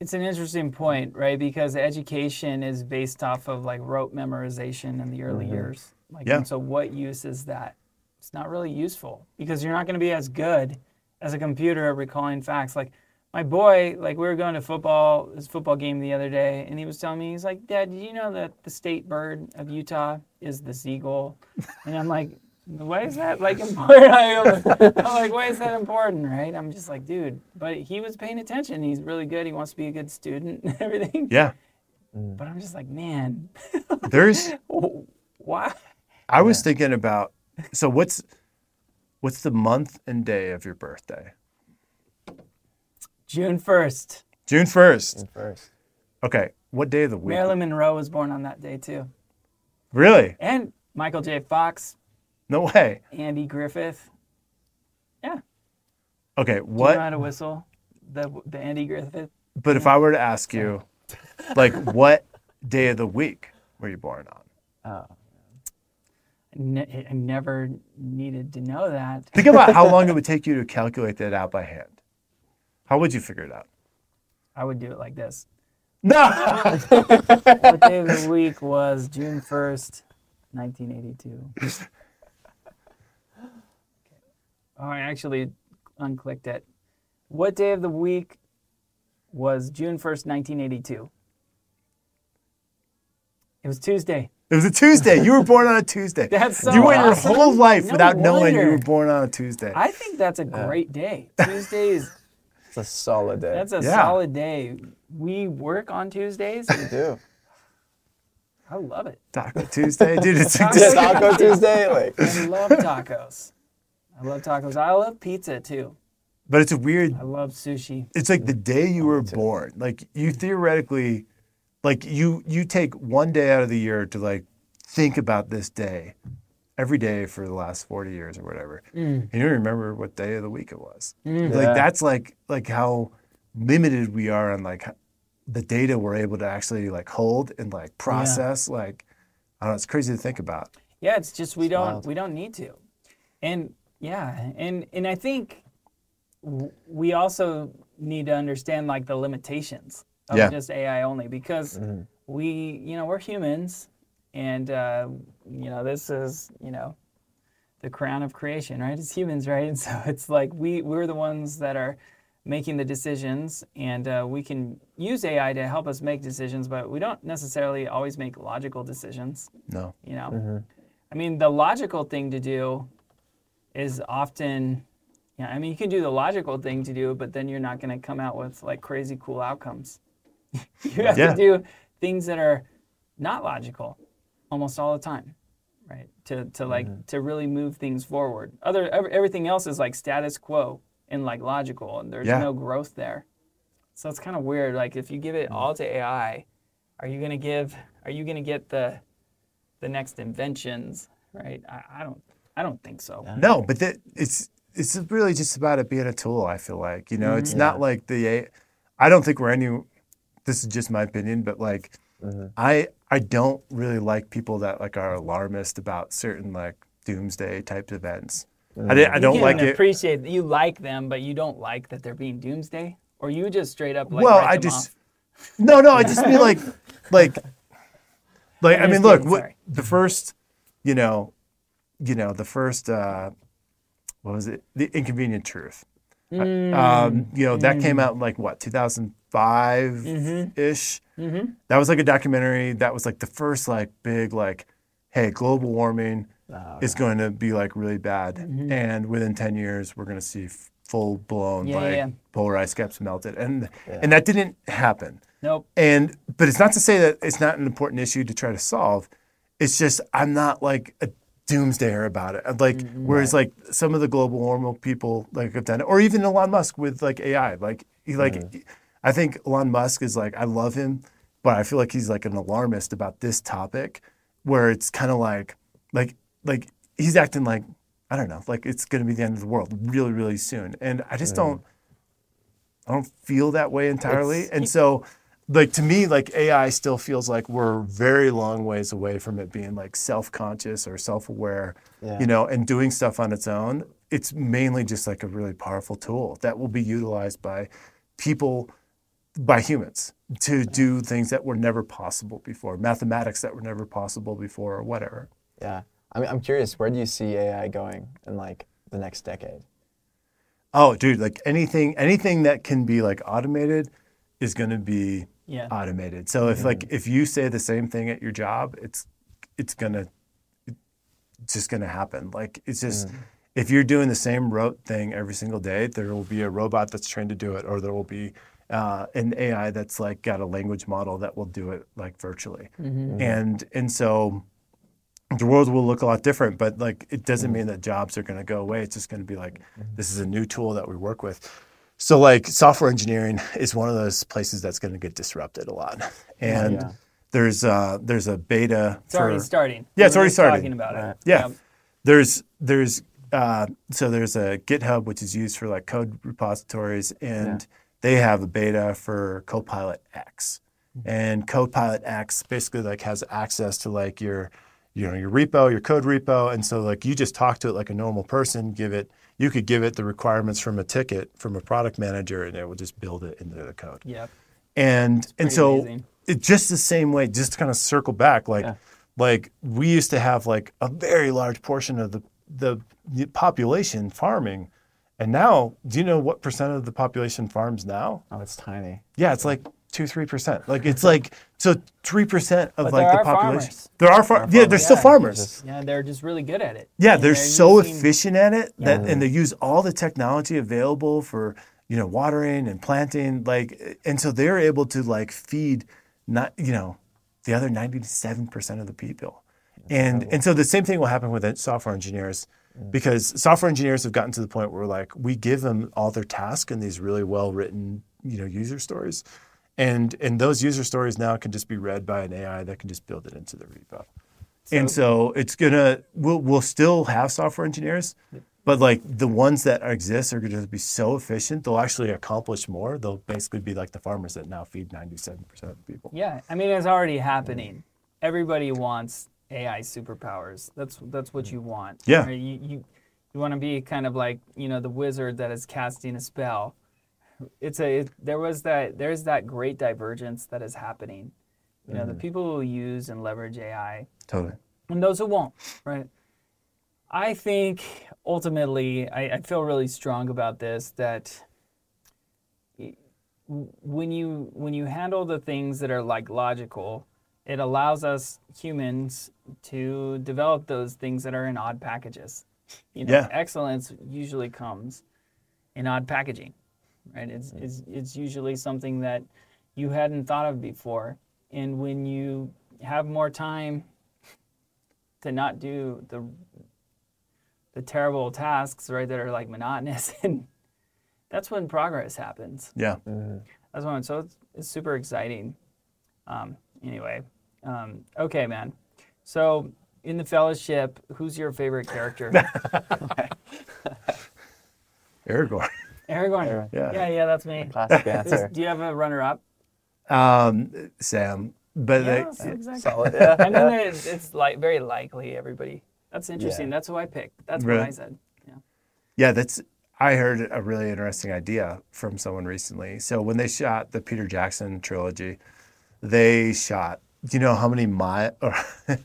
[0.00, 1.38] It's an interesting point, right?
[1.38, 5.54] Because education is based off of like rote memorization in the early mm-hmm.
[5.54, 5.94] years.
[6.10, 6.42] Like, Yeah.
[6.42, 7.76] so what use is that?
[8.18, 10.78] It's not really useful because you're not going to be as good
[11.20, 12.74] as a computer at recalling facts.
[12.74, 12.92] Like
[13.38, 16.76] my boy, like we were going to football, his football game the other day, and
[16.76, 19.70] he was telling me, he's like, Dad, did you know that the state bird of
[19.70, 21.38] Utah is the seagull?
[21.86, 24.66] And I'm like, why is that like important?
[24.80, 26.52] I'm like, why is that important, right?
[26.52, 28.82] I'm just like, dude, but he was paying attention.
[28.82, 29.46] He's really good.
[29.46, 31.28] He wants to be a good student and everything.
[31.30, 31.52] yeah.
[32.16, 32.36] Mm.
[32.36, 33.50] But I'm just like, man,
[34.10, 34.50] There's
[35.36, 35.74] why?
[36.28, 37.34] I was thinking about
[37.72, 38.20] so what's
[39.20, 41.34] what's the month and day of your birthday?
[43.28, 44.22] June 1st.
[44.46, 45.28] June 1st.
[45.32, 45.70] First.
[46.24, 47.28] Okay, what day of the week?
[47.28, 49.08] Marilyn Monroe was born on that day too,
[49.92, 50.34] Really?
[50.40, 51.38] and Michael J.
[51.40, 51.96] Fox,
[52.48, 53.02] No way.
[53.12, 54.10] Andy Griffith.
[55.22, 55.40] Yeah,
[56.38, 56.64] Okay, What?
[56.64, 56.94] do you what?
[56.94, 57.66] know how to whistle?
[58.12, 59.28] The the Andy Griffith.
[59.62, 60.82] But if I were to ask you,
[61.54, 62.24] like, what
[62.66, 64.40] day of the week were you born on?
[65.08, 65.16] Oh,
[66.56, 67.68] ne- I never
[67.98, 69.26] needed to know that.
[69.26, 71.97] Think about how long it would take you to calculate that out by hand.
[72.88, 73.66] How would you figure it out?
[74.56, 75.46] I would do it like this.
[76.02, 76.30] No.
[76.88, 80.02] What day of the week was June 1st,
[80.52, 81.50] 1982?
[84.78, 85.50] Oh, I actually
[86.00, 86.64] unclicked it.
[87.28, 88.38] What day of the week
[89.32, 91.10] was June 1st, 1982?
[93.64, 94.30] It was Tuesday.
[94.50, 95.22] It was a Tuesday.
[95.22, 96.26] You were born on a Tuesday.
[96.30, 97.32] That's so you went awesome.
[97.32, 99.72] your whole life No without knowing you were born on a Tuesday.
[99.76, 101.32] I think that's a great day.
[101.44, 102.17] Tuesday is It's
[102.78, 103.52] a solid day.
[103.54, 104.02] that's a Yeah.
[104.02, 104.76] solid day.
[105.16, 106.66] We work on Tuesdays.
[106.68, 107.18] We do.
[108.70, 109.18] I love it.
[109.32, 110.36] Taco Tuesday, dude.
[110.36, 113.52] It's like Taco Taco Tuesday, like I love tacos.
[114.20, 114.76] I love tacos.
[114.76, 115.96] I love pizza too.
[116.48, 117.14] but it's a weird.
[117.14, 118.06] I love sushi.
[118.14, 119.72] It's like the day you oh, were born.
[119.76, 121.24] Like you theoretically,
[121.82, 124.44] like you you take one day out of the year to like
[124.86, 126.14] think about this day,
[126.78, 129.22] every day for the last forty years or whatever, mm.
[129.22, 131.14] and you don't remember what day of the week it was.
[131.26, 131.54] Mm.
[131.54, 131.74] Like Yeah.
[131.74, 133.10] that's like like how
[133.54, 134.84] limited we are on like
[135.46, 138.68] the data we're able to actually like hold and like process.
[138.68, 139.04] Like
[139.60, 140.76] I don't know, it's crazy to think about.
[141.00, 142.06] Yeah, it's just we don't wild.
[142.06, 142.74] we don't need to,
[143.42, 145.62] and yeah, and and I think
[146.86, 150.50] we also need to understand like the limitations of Yeah.
[150.50, 152.02] just AI only because mm-hmm.
[152.26, 153.88] we you know we're humans,
[154.34, 155.08] and uh,
[155.50, 156.94] you know this is you know
[157.82, 158.98] the crown of creation, right?
[158.98, 159.68] It's humans, right?
[159.68, 161.96] And so it's like we we're the ones that are
[162.44, 166.88] making the decisions, and uh, we can use AI to help us make decisions, but
[166.88, 169.94] we don't necessarily always make logical decisions No.
[170.04, 170.30] you know
[171.12, 172.88] i mean the logical thing to do
[173.74, 174.82] is often
[175.38, 177.80] yeah i mean you can do the logical thing to do but then you're not
[177.80, 180.00] going to come out with like crazy cool outcomes
[180.82, 181.30] you have Yeah.
[181.30, 181.62] to do
[182.00, 182.64] things that are
[183.18, 183.98] not logical
[184.50, 185.34] almost all the time
[185.88, 186.08] right?
[186.26, 187.02] To, to like mm-hmm.
[187.06, 188.52] to really move things forward.
[188.62, 192.38] Other everything else is like status quo and like logical and there's Yeah.
[192.38, 193.24] no growth there.
[193.94, 195.54] So it's kind of weird like if you give it mm.
[195.54, 196.44] all to ai
[197.00, 199.00] are you going to give are you going to get the
[199.80, 201.62] the next inventions right?
[201.68, 202.22] I, I don't
[202.56, 203.24] i don't think so.
[203.38, 206.44] No, but that it's it's really just about it being a tool.
[206.44, 207.58] I feel like you know, it's mm-hmm.
[207.58, 208.48] not like the.
[208.98, 209.80] i don't think we're any.
[210.44, 212.46] This is just my opinion, but like, mm-hmm.
[212.56, 217.90] I I don't really like people that like are alarmist about certain like doomsday type
[217.92, 218.46] events.
[218.88, 219.72] I, di- I don't can like it.
[219.72, 223.50] appreciate that you like them but you don't like that they're being doomsday or you
[223.50, 224.94] just straight up like well, I just off?
[225.58, 225.90] no, no.
[225.92, 226.58] I just mean like,
[227.10, 227.34] like,
[228.62, 228.78] like.
[228.78, 230.34] I I'm mean, look, what, the first,
[230.84, 231.32] you know,
[231.98, 232.88] you know, the first.
[232.88, 233.30] uh
[234.22, 234.62] What was it?
[234.76, 235.84] The Inconvenient Truth.
[235.84, 236.74] Uh, Mm.
[236.74, 240.06] Um, you know, that came out in like what 2005
[241.18, 241.52] Mm-hmm.
[241.68, 242.72] That was like a documentary.
[242.72, 244.66] That was like the first like big like,
[245.10, 248.72] hey, global warming Oh, is going to be like really bad, mm-hmm.
[248.72, 250.48] and within 10 years we're going to see
[250.82, 252.08] full blown Yeah, like yeah.
[252.32, 255.20] polar ice caps melted, and and that didn't happen.
[255.42, 258.50] nope And but it's not to say that it's not an important issue to try
[258.50, 259.10] to solve.
[259.60, 261.10] It's just I'm not like a
[261.48, 262.44] doomsdayer about it.
[262.58, 266.00] Like mm-hmm, whereas like some of the global warming people like have done it, or
[266.00, 267.56] even Elon Musk with like AI.
[267.56, 268.58] Like he like mm-hmm.
[269.02, 271.02] I think Elon Musk is like I love him,
[271.42, 274.00] but I feel like he's like an alarmist about this topic,
[274.42, 275.56] where it's kind of like
[275.92, 277.64] like like he's acting like
[278.10, 280.36] I don't know, like it's going to be the end of the world really really
[280.36, 281.62] soon, and I just don't.
[282.86, 284.48] I don't feel that way entirely.
[284.50, 285.04] and so,
[285.46, 289.52] like to me, like AI still feels like we're very long ways away from it
[289.52, 292.18] being like self-conscious or self-aware, Yeah.
[292.18, 293.84] you know, and doing stuff on its own.
[294.10, 297.68] It's mainly just like a really powerful tool that will be utilized by
[298.16, 298.70] people,
[299.38, 304.34] by humans to do things that were never possible before, mathematics that were never possible
[304.34, 305.28] before, or whatever.
[305.62, 305.82] Yeah.
[306.12, 309.62] I mean, I'm curious, where do you see AI going in like the next decade?
[310.74, 313.90] Oh, dude, like anything, anything that can be like automated
[314.40, 315.68] is going to be Yeah.
[315.70, 316.28] automated.
[316.28, 316.96] So if like mm-hmm.
[316.96, 319.06] if you say the same thing at your job, it's
[319.56, 320.08] it's gonna
[321.42, 322.30] it's just gonna happen.
[322.32, 323.14] Like it's just mm.
[323.54, 326.90] if you're doing the same rote thing every single day, there will be a robot
[326.90, 328.32] that's trained to do it, or there will be
[328.70, 332.68] uh, an AI that's like got a language model that will do it like virtually.
[333.20, 334.44] And and so
[335.36, 338.22] the world will look a lot different, but like it doesn't mean that jobs are
[338.22, 338.82] going to go away.
[338.82, 339.60] It's just going to be like
[339.94, 341.50] this is a new tool that we work with.
[341.98, 345.74] So like software engineering is one of those places that's going to get disrupted a
[345.74, 346.00] lot,
[346.40, 346.92] and yeah.
[347.32, 349.00] there's uh, there's a beta.
[349.06, 349.86] It's already starting.
[349.96, 350.60] Yeah, it's already starting.
[350.60, 351.16] Talking about it.
[351.24, 351.48] Yeah.
[351.48, 351.56] Yep.
[352.04, 353.02] There's there's
[353.32, 357.66] uh, so there's a GitHub which is used for like code repositories, and
[358.00, 360.60] they have a beta for Copilot X,
[360.96, 361.08] mm-hmm.
[361.08, 364.50] and Copilot X basically like has access to like your
[364.94, 367.72] you know your repo, your code repo, and so like you just talk to it
[367.72, 368.72] like a normal person.
[368.72, 372.44] Give it you could give it the requirements from a ticket from a product manager,
[372.44, 374.30] and it will just build it into the code Yep.
[374.76, 376.04] and and so amazing.
[376.26, 378.66] it just the same way just to kind of circle back like
[379.16, 382.80] like we used to have like a very large portion of the the
[383.32, 384.70] population farming
[385.18, 389.02] and now do you know what percent of the population farms now Oh, it's tiny.
[389.16, 393.12] yeah it's like two three percent like it's like so three percent of But like
[393.18, 393.88] the population farmers.
[393.98, 395.02] there are far- yeah there's still Yeah.
[395.02, 396.88] farmers Yeah, they're just really good at it.
[396.98, 399.92] yeah, And they're they're so using- efficient at it that, and they use all the
[399.92, 401.56] technology available for
[401.88, 405.86] you know watering and planting, like, and so they're able to like feed
[406.26, 406.98] not you know
[407.44, 409.42] the other ninety seven percent of the people,
[409.88, 412.46] and and so the same thing will happen with software engineers.
[412.90, 416.24] Because software engineers have gotten to the point where like we give them all their
[416.24, 419.24] tasks in these really well written, you know, user stories,
[419.76, 422.88] and and those user stories now can just be read by an AI that can
[422.88, 424.04] just build it into the repo
[424.72, 428.14] and so it's gonna we'll we'll still have software engineers,
[428.64, 432.98] but like the ones that exist are gonna be so efficient they'll actually accomplish more.
[432.98, 436.10] They'll basically be like the farmers that now feed ninety seven percent of the people.
[436.14, 437.82] Yeah, I mean it's already happening.
[438.20, 440.70] Everybody wants AI superpowers.
[440.76, 441.52] That's that's what mm.
[441.52, 442.02] you want.
[442.06, 442.24] Yeah.
[442.24, 442.38] Right?
[442.38, 442.84] You you,
[443.34, 446.20] you want to be kind of like you know the wizard that is casting a
[446.20, 446.74] spell.
[447.60, 451.32] It's a it, there was that there's that great divergence that is happening.
[451.86, 452.20] You know the mm.
[452.20, 454.54] people who use and leverage AI Totally.
[454.90, 456.06] and those who won't, right?
[457.10, 457.82] I think
[458.26, 461.42] ultimately, I, I feel really strong about this that
[463.48, 467.06] when you when you handle the things that are like logical,
[467.48, 469.32] it allows us humans
[469.62, 472.44] to develop those things that are in odd packages.
[472.92, 473.28] You know, Yeah.
[473.32, 475.02] excellence usually comes
[475.74, 476.52] in odd packaging,
[477.14, 477.28] right?
[477.30, 479.22] It's, it's it's usually something that
[479.74, 481.16] you hadn't thought of before,
[481.50, 483.84] and when you have more time
[485.22, 486.22] to not do the
[487.72, 490.46] the terrible tasks, right, that are like monotonous, and
[491.30, 492.72] that's when progress happens.
[492.76, 492.96] Yeah.
[493.72, 495.54] That's when so it's, it's super exciting.
[496.26, 497.22] Um, anyway,
[497.64, 498.72] um, okay, man.
[499.24, 499.70] So
[500.04, 502.30] in the Fellowship, who's your favorite character?
[505.28, 505.68] Aragorn.
[506.08, 506.68] Aragorn.
[506.72, 506.92] Yeah.
[506.92, 507.68] yeah, yeah, that's me.
[507.70, 508.48] Classic Who's- answer.
[508.50, 509.42] Do you have a runner-up?
[510.08, 511.52] Um, Sam.
[511.76, 512.80] But Yeah, they- so exactly.
[512.80, 513.12] Solid.
[513.14, 513.36] Yeah.
[513.38, 515.82] and then it's, it's like very likely everybody.
[516.10, 516.68] That's interesting.
[516.68, 516.76] Yeah.
[516.76, 517.46] That's who I picked.
[517.46, 517.80] That's Really?
[517.80, 518.18] what I said.
[518.46, 518.54] Yeah.
[519.16, 519.60] Yeah, that's.
[520.00, 523.00] I heard a really interesting idea from someone recently.
[523.00, 525.38] So when they shot the Peter Jackson trilogy,
[526.00, 527.00] they shot.
[527.24, 528.36] Do you know how many mile?
[528.40, 528.54] Or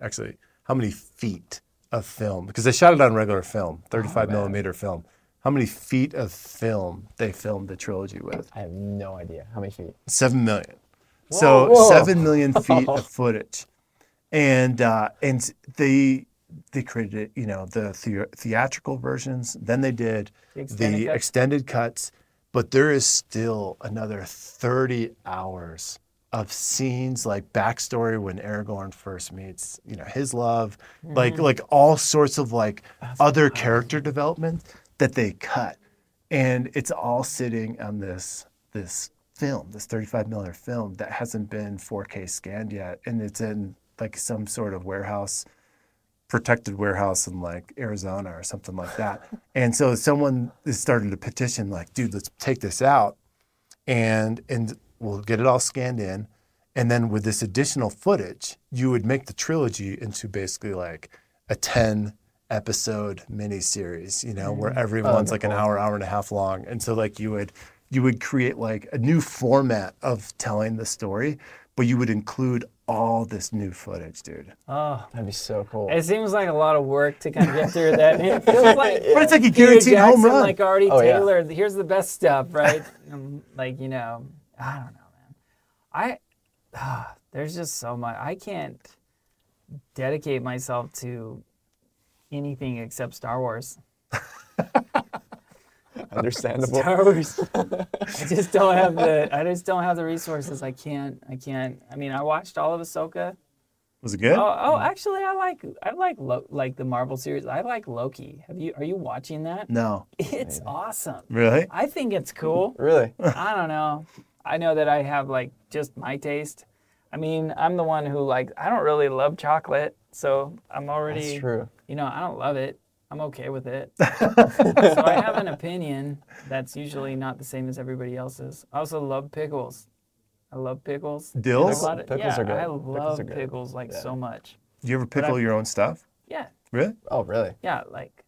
[0.00, 2.46] actually, how many feet of film?
[2.46, 5.04] Because they shot it on regular film, 35 millimeter film.
[5.44, 8.48] How many feet of film they filmed the trilogy with?
[8.54, 9.94] I have no idea how many feet.
[10.06, 10.76] Seven million.
[11.30, 11.88] So Whoa.
[11.88, 13.66] seven million feet of footage,
[14.30, 16.26] and uh, and they
[16.70, 19.56] they created you know the, the theatrical versions.
[19.60, 22.10] Then they did The the extended extended, cuts?
[22.10, 22.12] cuts,
[22.52, 25.98] but there is still another thirty hours
[26.32, 31.42] of scenes like backstory when Aragorn first meets you know his love, like Mm-hmm.
[31.42, 32.82] like all sorts of like
[33.20, 34.62] other character development
[34.98, 35.76] that they cut
[36.30, 41.76] and it's all sitting on this this film, this 35 millimeter film that hasn't been
[41.76, 45.44] 4K scanned yet, and it's in like some sort of warehouse,
[46.28, 49.28] protected warehouse in like Arizona or something like that.
[49.54, 53.16] and so someone is starting to petition, like, dude, let's take this out,
[53.86, 56.28] and and we'll get it all scanned in,
[56.74, 61.10] and then with this additional footage, you would make the trilogy into basically like
[61.48, 62.14] a 10
[62.50, 66.64] episode miniseries, you know, where every one's like an hour, hour and a half long.
[66.66, 67.52] And so like you would
[67.90, 71.38] you would create like a new format of telling the story,
[71.76, 74.52] but you would include all this new footage, dude.
[74.68, 75.88] Oh, That'd be so cool.
[75.90, 78.20] it seems like a lot of work to kind of get through that.
[78.24, 80.40] It feels like But it's like a Peter guaranteed home run.
[80.42, 81.12] like already Oh, yeah.
[81.18, 81.50] tailored.
[81.50, 82.82] Here's the best stuff, right?
[83.12, 84.26] um, like you know,
[84.60, 85.34] I don't know, man.
[85.92, 86.18] I
[86.74, 88.16] ah, there's just so much.
[88.18, 88.80] I can't
[89.94, 91.42] dedicate myself to
[92.30, 93.78] anything except Star Wars.
[96.12, 96.80] Understandable.
[96.80, 97.40] Star Wars.
[97.54, 99.28] I just don't have the.
[99.32, 100.62] I just don't have the resources.
[100.62, 101.22] I can't.
[101.28, 101.82] I can't.
[101.90, 103.36] I mean, I watched all of Ahsoka.
[104.02, 104.36] Was it good?
[104.36, 107.46] Oh, oh, actually, I like I like Lo- like the Marvel series.
[107.46, 108.42] I like Loki.
[108.48, 109.70] Have you are you watching that?
[109.70, 110.06] No.
[110.18, 111.22] It's awesome.
[111.30, 111.66] Really?
[111.70, 112.74] I think it's cool.
[112.82, 113.14] Really?
[113.20, 114.04] I don't know.
[114.44, 116.64] I know that I have like just my taste.
[117.12, 121.20] I mean, I'm the one who like I don't really love chocolate, so I'm already
[121.30, 121.68] That's true.
[121.88, 122.78] you know, I don't love it.
[123.10, 123.92] I'm okay with it.
[123.98, 128.64] so I have an opinion that's usually not the same as everybody else's.
[128.72, 129.86] I also love pickles.
[130.50, 131.30] I love pickles.
[131.32, 131.82] Dills?
[131.82, 132.56] A lot of- Pickles yeah, are good.
[132.56, 133.36] I love are good.
[133.36, 134.56] pickles like so much.
[134.82, 136.06] Do you ever pickle your own stuff?
[136.26, 136.94] Yeah, Really?
[137.10, 137.52] Oh, really?
[137.62, 138.24] yeah, like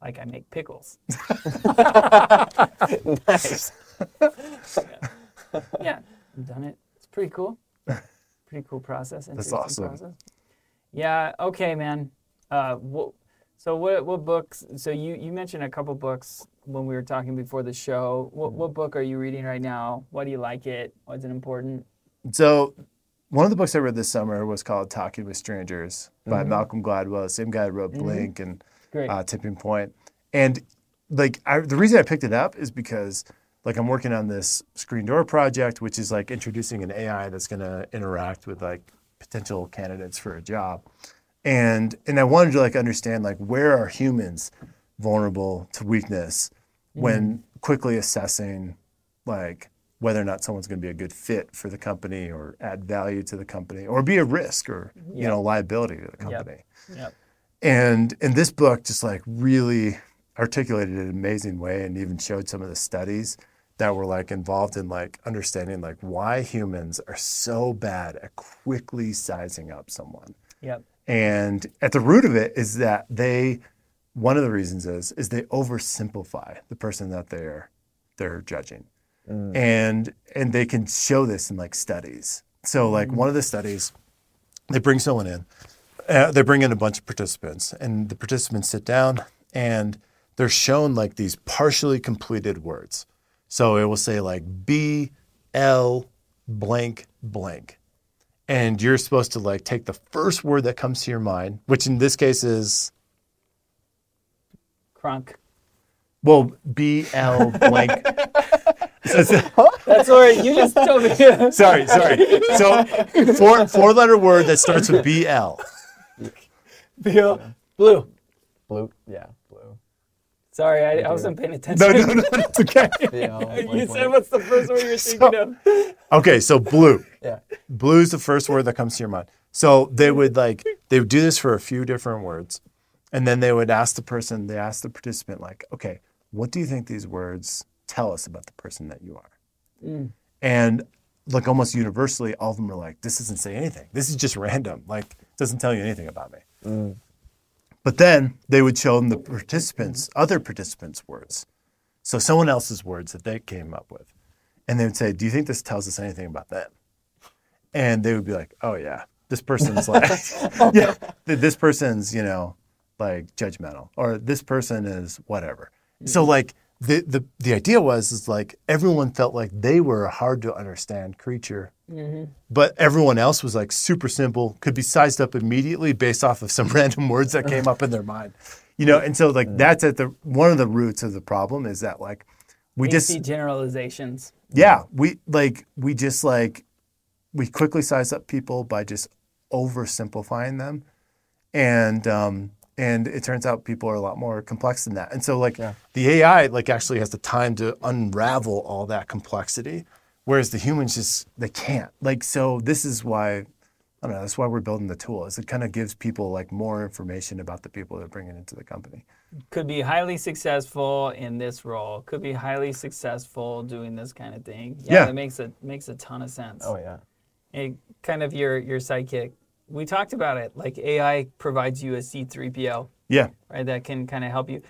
[0.00, 0.98] like I make pickles.
[3.28, 3.72] nice.
[4.20, 4.28] yeah,
[6.38, 6.76] I've done it.
[6.96, 7.58] It's pretty cool.
[8.46, 9.30] Pretty cool process.
[9.32, 9.88] That's awesome.
[9.88, 10.12] Process.
[10.92, 11.32] Yeah.
[11.40, 12.10] Okay, man.
[12.50, 13.12] Uh, what,
[13.56, 14.62] so what what books?
[14.76, 18.28] So you you mentioned a couple books when we were talking before the show.
[18.34, 20.04] What what book are you reading right now?
[20.10, 20.94] Why do you like it?
[21.06, 21.86] Why is it important?
[22.30, 22.74] So,
[23.30, 26.82] one of the books I read this summer was called Talking with Strangers by Malcolm
[26.82, 28.62] Gladwell, same guy who wrote Blink and
[28.94, 29.92] uh, Tipping Point.
[30.32, 30.62] And
[31.10, 33.24] like, I, the reason I picked it up is because
[33.64, 37.46] like I'm working on this screen door project, which is like introducing an AI that's
[37.46, 40.82] going to interact with like potential candidates for a job.
[41.44, 44.50] And and I wanted to like understand like where are humans
[44.98, 46.50] vulnerable to weakness
[46.92, 47.58] when mm-hmm.
[47.60, 48.76] quickly assessing
[49.26, 52.56] like whether or not someone's going to be a good fit for the company or
[52.60, 55.18] add value to the company or be a risk or mm-hmm.
[55.18, 56.64] you know liability to the company.
[56.94, 57.14] Yep.
[57.62, 59.98] And and this book just like really
[60.38, 63.36] articulated it in an amazing way and even showed some of the studies
[63.82, 69.12] that were like involved in like understanding like why humans are so bad at quickly
[69.12, 70.36] sizing up someone.
[70.60, 70.84] Yep.
[71.08, 73.58] And at the root of it is that they
[74.14, 77.70] one of the reasons is is they oversimplify the person that they're
[78.18, 78.84] they're judging.
[79.56, 82.44] And and they can show this in like studies.
[82.64, 83.92] So like one of the studies
[84.70, 85.44] they bring someone in
[86.08, 89.98] uh, they bring in a bunch of participants and the participants sit down and
[90.36, 93.06] they're shown like these partially completed words
[93.52, 95.10] so it will say like b
[95.52, 96.06] l
[96.48, 97.78] blank blank
[98.48, 101.86] and you're supposed to like take the first word that comes to your mind which
[101.86, 102.92] in this case is
[104.96, 105.34] Crunk.
[106.22, 107.90] well b l blank
[109.04, 110.42] So- so- That's all right.
[110.44, 111.14] You just told me.
[111.50, 112.18] sorry sorry
[112.56, 112.84] so
[113.34, 115.60] four four letter word that starts with b l
[116.98, 117.40] Blue.
[117.76, 118.06] Blue.
[118.68, 118.90] Blue.
[119.06, 119.41] Yeah, blue.
[120.52, 121.92] Sorry, I, I wasn't paying attention.
[121.92, 123.60] no no no it's okay Yeah.
[123.72, 125.94] you said what's the first word you're thinking of?
[126.12, 127.38] okay so blue Yeah.
[127.68, 129.28] Blue is the first word that comes to your mind.
[129.50, 132.60] So they would like they would do this for a few different words,
[133.12, 136.00] and then they would ask the person, they ask the participant, like, okay,
[136.32, 139.30] what do you think these words tell us about the person that you are?
[139.86, 140.10] Mm.
[140.40, 140.82] And
[141.28, 143.88] like almost universally, all of them are like, this doesn't say anything.
[143.92, 144.82] This is just random.
[144.88, 146.38] Like, doesn't tell you anything about me.
[146.64, 146.96] Mm.
[147.84, 151.46] But then they would show them the participants, other participants' words.
[152.02, 154.06] So someone else's words that they came up with.
[154.68, 156.70] And they would say, Do you think this tells us anything about them?
[157.74, 160.04] And they would be like, Oh yeah, this person's like
[160.74, 162.56] Yeah, this person's, you know,
[162.98, 163.88] like judgmental.
[163.96, 165.70] Or this person is whatever.
[166.04, 166.54] So like
[166.86, 170.54] the, the the idea was is like everyone felt like they were a hard to
[170.54, 171.72] understand creature
[172.50, 176.50] but everyone else was like super simple, could be sized up immediately based off of
[176.50, 178.32] some random words that came up in their mind.
[178.78, 181.66] You know, and so like that's at the one of the roots of the problem
[181.66, 182.24] is that like
[182.76, 184.32] we just Hasty generalizations.
[184.50, 186.64] yeah, we like we just like
[187.34, 189.08] we quickly size up people by just
[189.52, 190.84] oversimplifying them.
[191.52, 192.52] And um
[192.82, 195.08] and it turns out people are a lot more complex than that.
[195.12, 195.56] And so like
[195.96, 199.84] the AI like actually has the time to unravel all that complexity
[200.24, 201.90] whereas the humans just they can't.
[202.00, 203.28] Like so this is why
[204.04, 205.26] I don't know, that's why we're building the tool.
[205.26, 208.56] Is it kind of gives people like more information about the people they're bringing into
[208.56, 209.04] the company.
[209.50, 212.02] Could be highly successful in this role.
[212.02, 214.76] Could be highly successful doing this kind of thing.
[214.82, 215.04] Yeah, Yeah.
[215.06, 216.64] that makes a makes a ton of sense.
[216.66, 216.98] Oh yeah.
[217.54, 219.32] And kind of your your sidekick.
[219.72, 220.52] We talked about it.
[220.54, 222.88] Like AI provides you a C3PO.
[223.08, 223.28] Yeah.
[223.50, 223.64] right?
[223.66, 224.62] That can kind of help you.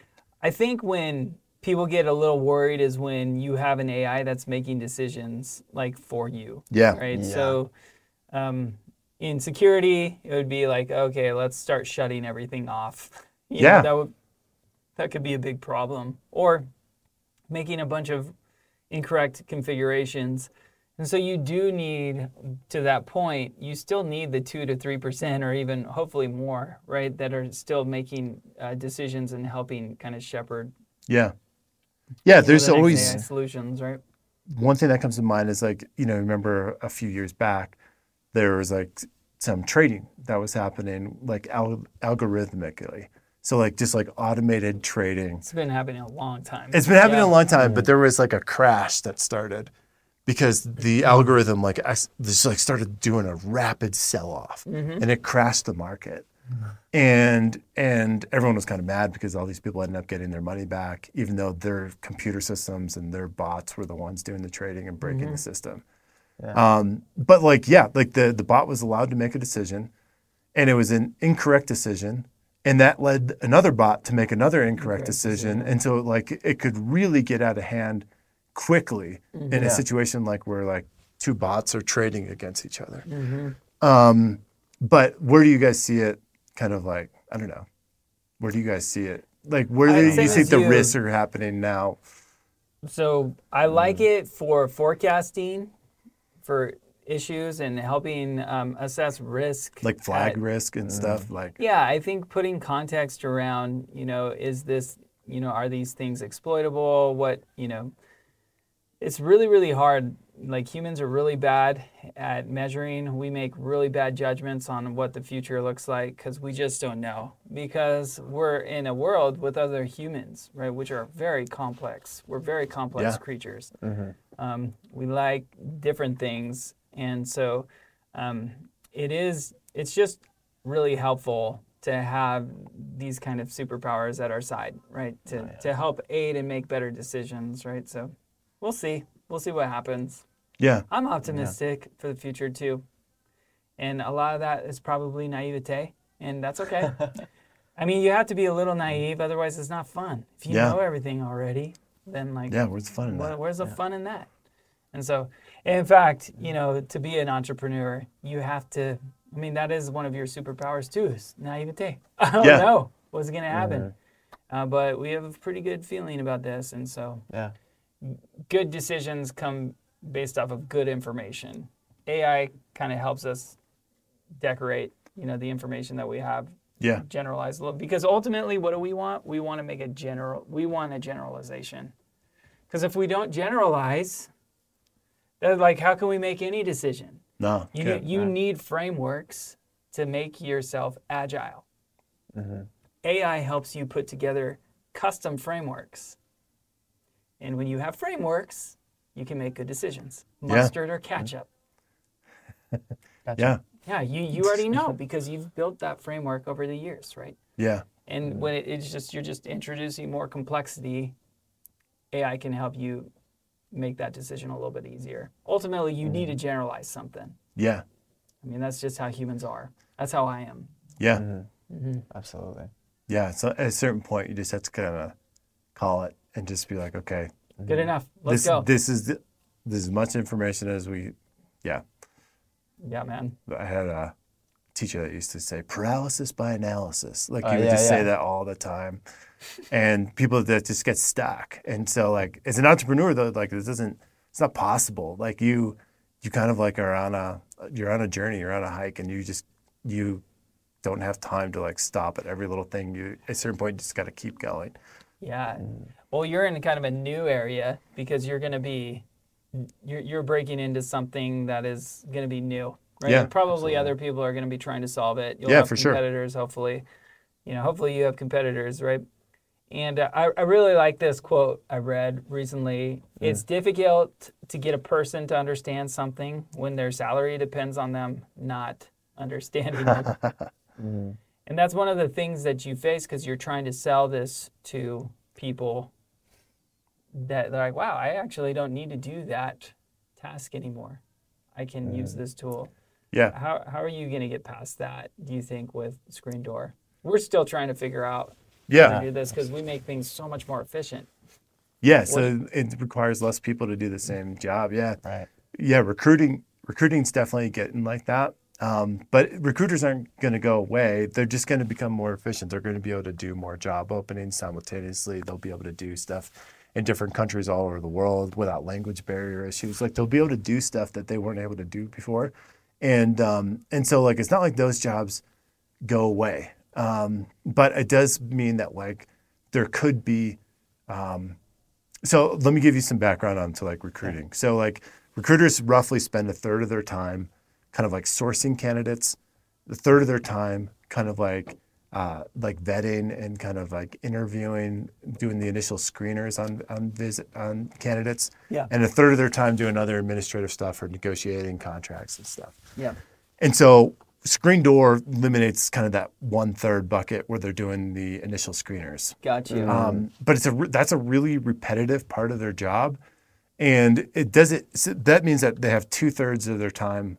[0.42, 4.46] I think when people get a little worried is when you have an AI that's
[4.48, 6.96] making decisions like for you, Yeah.
[6.96, 7.24] right?
[7.24, 7.70] So
[8.32, 8.74] um,
[9.20, 13.10] in security, it would be like, okay, let's start shutting everything off.
[13.48, 13.82] You know, Yeah.
[13.82, 14.12] that would
[14.96, 16.64] that could be a big problem, or
[17.48, 18.32] making a bunch of
[18.90, 20.50] incorrect configurations.
[20.98, 22.28] And so you do need,
[22.68, 26.80] to that point, you still need the two to three percent, or even hopefully more,
[26.86, 27.16] right?
[27.16, 30.70] That are still making uh, decisions and helping kind of shepherd.
[31.08, 31.32] Yeah.
[32.24, 33.98] Yeah, there's the always AI solutions, right?
[34.56, 37.78] one thing that comes to mind is like you know remember a few years back
[38.34, 39.00] there was like
[39.38, 43.06] some trading that was happening like al- algorithmically.
[43.40, 45.36] So like just like automated trading.
[45.38, 46.70] It's been happening a long time.
[46.74, 47.24] It's been happening Yeah.
[47.24, 49.70] a long time, but there was like a crash that started
[50.24, 51.80] because the algorithm like
[52.20, 54.64] just like started doing a rapid sell off
[55.02, 56.26] and it crashed the market.
[56.92, 60.42] And and everyone was kind of mad because all these people ended up getting their
[60.42, 64.50] money back, even though their computer systems and their bots were the ones doing the
[64.50, 65.82] trading and breaking the system.
[66.54, 69.90] Um, but like yeah, like the the bot was allowed to make a decision,
[70.54, 72.26] and it was an incorrect decision,
[72.64, 76.76] and that led another bot to make another incorrect decision, and so like it could
[76.76, 78.04] really get out of hand
[78.54, 80.86] quickly in a situation like where like
[81.18, 83.04] two bots are trading against each other.
[83.80, 84.40] Um,
[84.80, 86.20] but where do you guys see it?
[86.56, 87.66] Kind of like I don't know.
[88.38, 89.24] Where do you guys see it?
[89.44, 90.68] Like where do you think the you.
[90.68, 91.98] risks are happening now?
[92.86, 94.18] So I like Mm.
[94.18, 95.70] it for forecasting,
[96.42, 96.74] for
[97.06, 99.82] issues and helping um, assess risk.
[99.82, 101.30] Like flag at- risk and stuff.
[101.30, 105.92] Like Yeah, I think putting context around, you know, is this, you know, are these
[105.94, 107.14] things exploitable?
[107.14, 107.92] What, you know,
[109.02, 110.16] it's really, really hard.
[110.44, 111.84] Like humans are really bad
[112.16, 113.16] at measuring.
[113.16, 117.00] We make really bad judgments on what the future looks like because we just don't
[117.00, 117.34] know.
[117.52, 122.22] Because we're in a world with other humans, right, which are very complex.
[122.26, 123.18] We're very complex Yeah.
[123.18, 123.72] creatures.
[124.38, 125.44] Um, we like
[125.80, 127.66] different things, and so
[128.14, 128.50] um,
[128.92, 129.54] it is.
[129.74, 130.20] It's just
[130.64, 132.48] really helpful to have
[132.96, 135.16] these kind of superpowers at our side, right?
[135.26, 137.88] To to help aid and make better decisions, right?
[137.88, 138.10] So
[138.62, 139.04] we'll see.
[139.28, 140.24] We'll see what happens.
[140.58, 142.82] yeah, I'm optimistic for the future too,
[143.78, 146.90] and a lot of that is probably naivete, and that's okay.
[147.78, 150.24] I mean, you have to be a little naive, otherwise it's not fun.
[150.38, 150.70] If you Yeah.
[150.70, 151.74] know everything already,
[152.06, 152.64] then like yeah.
[152.66, 153.38] Where's the fun in where- that?
[153.38, 154.28] where's the fun in that?
[154.94, 155.28] And so,
[155.64, 158.98] in fact, you know, to be an entrepreneur, you have to.
[159.34, 161.06] I mean, that is one of your superpowers too.
[161.06, 161.98] Is naivete.
[162.18, 162.58] I don't Yeah.
[162.58, 163.94] know what's going to happen,
[164.50, 167.52] uh, but we have a pretty good feeling about this, and so Yeah.
[168.48, 169.74] Good decisions come
[170.10, 171.68] based off of good information.
[172.06, 173.56] AI kind of helps us
[174.40, 176.48] decorate, you know, the information that we have
[176.80, 179.86] Yeah, generalize a little because ultimately what do we want we want to make a
[179.86, 181.92] general we want a generalization
[182.66, 184.30] because if we don't generalize
[185.38, 187.68] then like how can we make any decision no.
[187.72, 188.04] you, good.
[188.04, 189.56] you need frameworks
[189.92, 191.64] to make yourself agile
[192.36, 192.62] mm-hmm.
[193.04, 194.58] ai helps you put together
[194.92, 196.16] custom frameworks
[197.42, 198.76] and when you have frameworks
[199.14, 200.54] you can make good decisions Yeah.
[200.56, 201.48] mustard or ketchup
[203.38, 207.36] Yeah, yeah you, you already know because you've built that framework over the years right
[207.56, 211.14] yeah, And when it, it's just you're just introducing more complexity,
[212.12, 213.10] AI can help you
[213.70, 215.30] make that decision a little bit easier.
[215.46, 216.38] Ultimately, you need to mm-hmm.
[216.38, 217.34] generalize something.
[217.54, 217.82] yeah,
[218.42, 219.70] I mean, that's just how humans are.
[219.98, 220.68] That's how I am.
[220.98, 221.18] yeah.
[221.18, 221.76] Mm-hmm.
[221.76, 222.00] Mm-hmm.
[222.14, 222.64] Absolutely.
[223.06, 225.12] Yeah, so at a certain point, you just have to kind of
[225.74, 227.28] call it and just be like, okay,
[227.66, 228.06] Good enough.
[228.22, 228.62] Let's this go.
[228.62, 229.20] this is the,
[229.66, 231.10] this is as much information as we.
[231.64, 231.82] Yeah,
[232.88, 233.36] yeah, man.
[233.56, 234.14] I had a
[234.74, 237.28] teacher that used to say paralysis by analysis.
[237.30, 239.02] Like Oh, he would yeah, just say that all the time,
[239.70, 241.60] and people that just get stuck.
[241.64, 243.98] And so, like as an entrepreneur, though, like this isn't
[244.30, 245.16] it's not possible.
[245.18, 245.76] Like you
[246.22, 247.40] you kind of like are on a
[247.72, 249.44] you're on a journey, you're on a hike, and you just
[249.84, 250.22] you
[250.82, 252.94] don't have time to like stop at every little thing.
[252.94, 254.74] You at a certain point, you just got to keep going.
[255.20, 255.58] Yeah.
[256.12, 259.04] Well, you're in kind of a new area because you're going to be
[259.84, 263.12] you're, you're breaking into something that is going to be new, right?
[263.12, 265.38] Yeah, And probably other people are going to be trying to solve it.
[265.40, 265.92] You'll Yeah, have for sure.
[265.92, 266.84] competitors, hopefully.
[267.44, 269.00] You know, hopefully you have competitors, right?
[269.70, 273.02] And uh, I, I really like this quote I read recently.
[273.20, 278.24] It's difficult to get a person to understand something when their salary depends on them
[278.36, 278.88] not
[279.18, 280.06] understanding it.
[281.46, 284.50] And that's one of the things that you face because you're trying to sell this
[284.64, 285.92] to people
[287.14, 289.72] that they're like, wow, I actually don't need to do that
[290.20, 291.00] task anymore.
[291.56, 292.68] I can use this tool.
[293.12, 296.72] Yeah, How, how are you going to get past that, do you think, with ScreenDoor?
[297.02, 298.34] We're still trying to figure out how
[298.68, 301.08] yeah, to do this because we make things so much more efficient.
[301.82, 302.04] yeah.
[302.04, 304.72] So it requires less people to do the same job.
[304.72, 305.26] Yeah, Right.
[305.58, 305.78] yeah.
[305.78, 308.34] Recruiting recruiting's definitely getting like that.
[308.60, 311.06] Um, but recruiters aren't going to go away.
[311.12, 312.50] They're just going to become more efficient.
[312.50, 315.20] They're going to be able to do more job openings simultaneously.
[315.26, 316.30] They'll be able to do stuff
[316.74, 319.80] in different countries all over the world without language barrier issues.
[319.80, 322.32] Like they'll be able to do stuff that they weren't able to do before.
[322.80, 325.22] And um, and so like it's not like those jobs
[325.84, 326.52] go away.
[326.74, 329.06] Um, but it does mean that like
[329.50, 330.38] there could be
[330.88, 331.36] um,
[332.04, 334.32] so let me give you some background onto like recruiting.
[334.32, 334.82] So like
[335.14, 337.28] recruiters roughly spend a third of their time
[337.70, 339.16] kind of like sourcing candidates
[339.70, 341.56] a third of their time kind of like
[341.92, 344.88] uh, like vetting and kind of like interviewing,
[345.18, 348.66] doing the initial screeners on on visit on candidates, Yeah.
[348.70, 352.54] and a third of their time doing other administrative stuff or negotiating contracts and stuff.
[352.76, 352.94] Yeah.
[353.40, 358.52] And so ScreenDoor eliminates kind of that one third bucket where they're doing the initial
[358.52, 359.14] screeners.
[359.20, 359.68] Got you.
[359.68, 362.98] Um, but it's a re- that's a really repetitive part of their job,
[363.58, 364.78] and it does it.
[364.78, 367.18] So that means that they have two thirds of their time,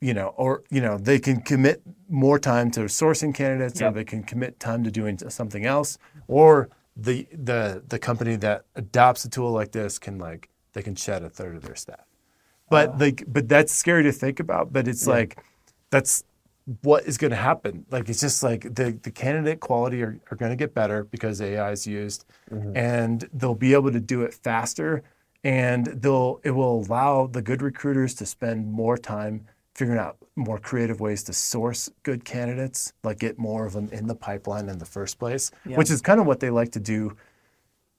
[0.00, 3.90] you know, or you know, they can commit more time to sourcing candidates, Yep.
[3.90, 5.98] or they can commit time to doing something else,
[6.28, 10.94] or the the the company that adopts a tool like this can like they can
[10.94, 12.04] shed a third of their staff.
[12.70, 12.96] But oh.
[12.98, 14.72] like, but that's scary to think about.
[14.72, 15.42] But it's like,
[15.90, 16.24] that's
[16.82, 17.84] what is going to happen.
[17.90, 21.40] Like, it's just like the, the candidate quality are, are going to get better because
[21.42, 22.76] AI is used, mm-hmm.
[22.76, 25.02] and they'll be able to do it faster,
[25.42, 29.46] and they'll it will allow the good recruiters to spend more time
[29.80, 34.06] figuring out more creative ways to source good candidates, like get more of them in
[34.06, 35.78] the pipeline in the first place, Yeah.
[35.78, 37.16] which is kind of what they like to do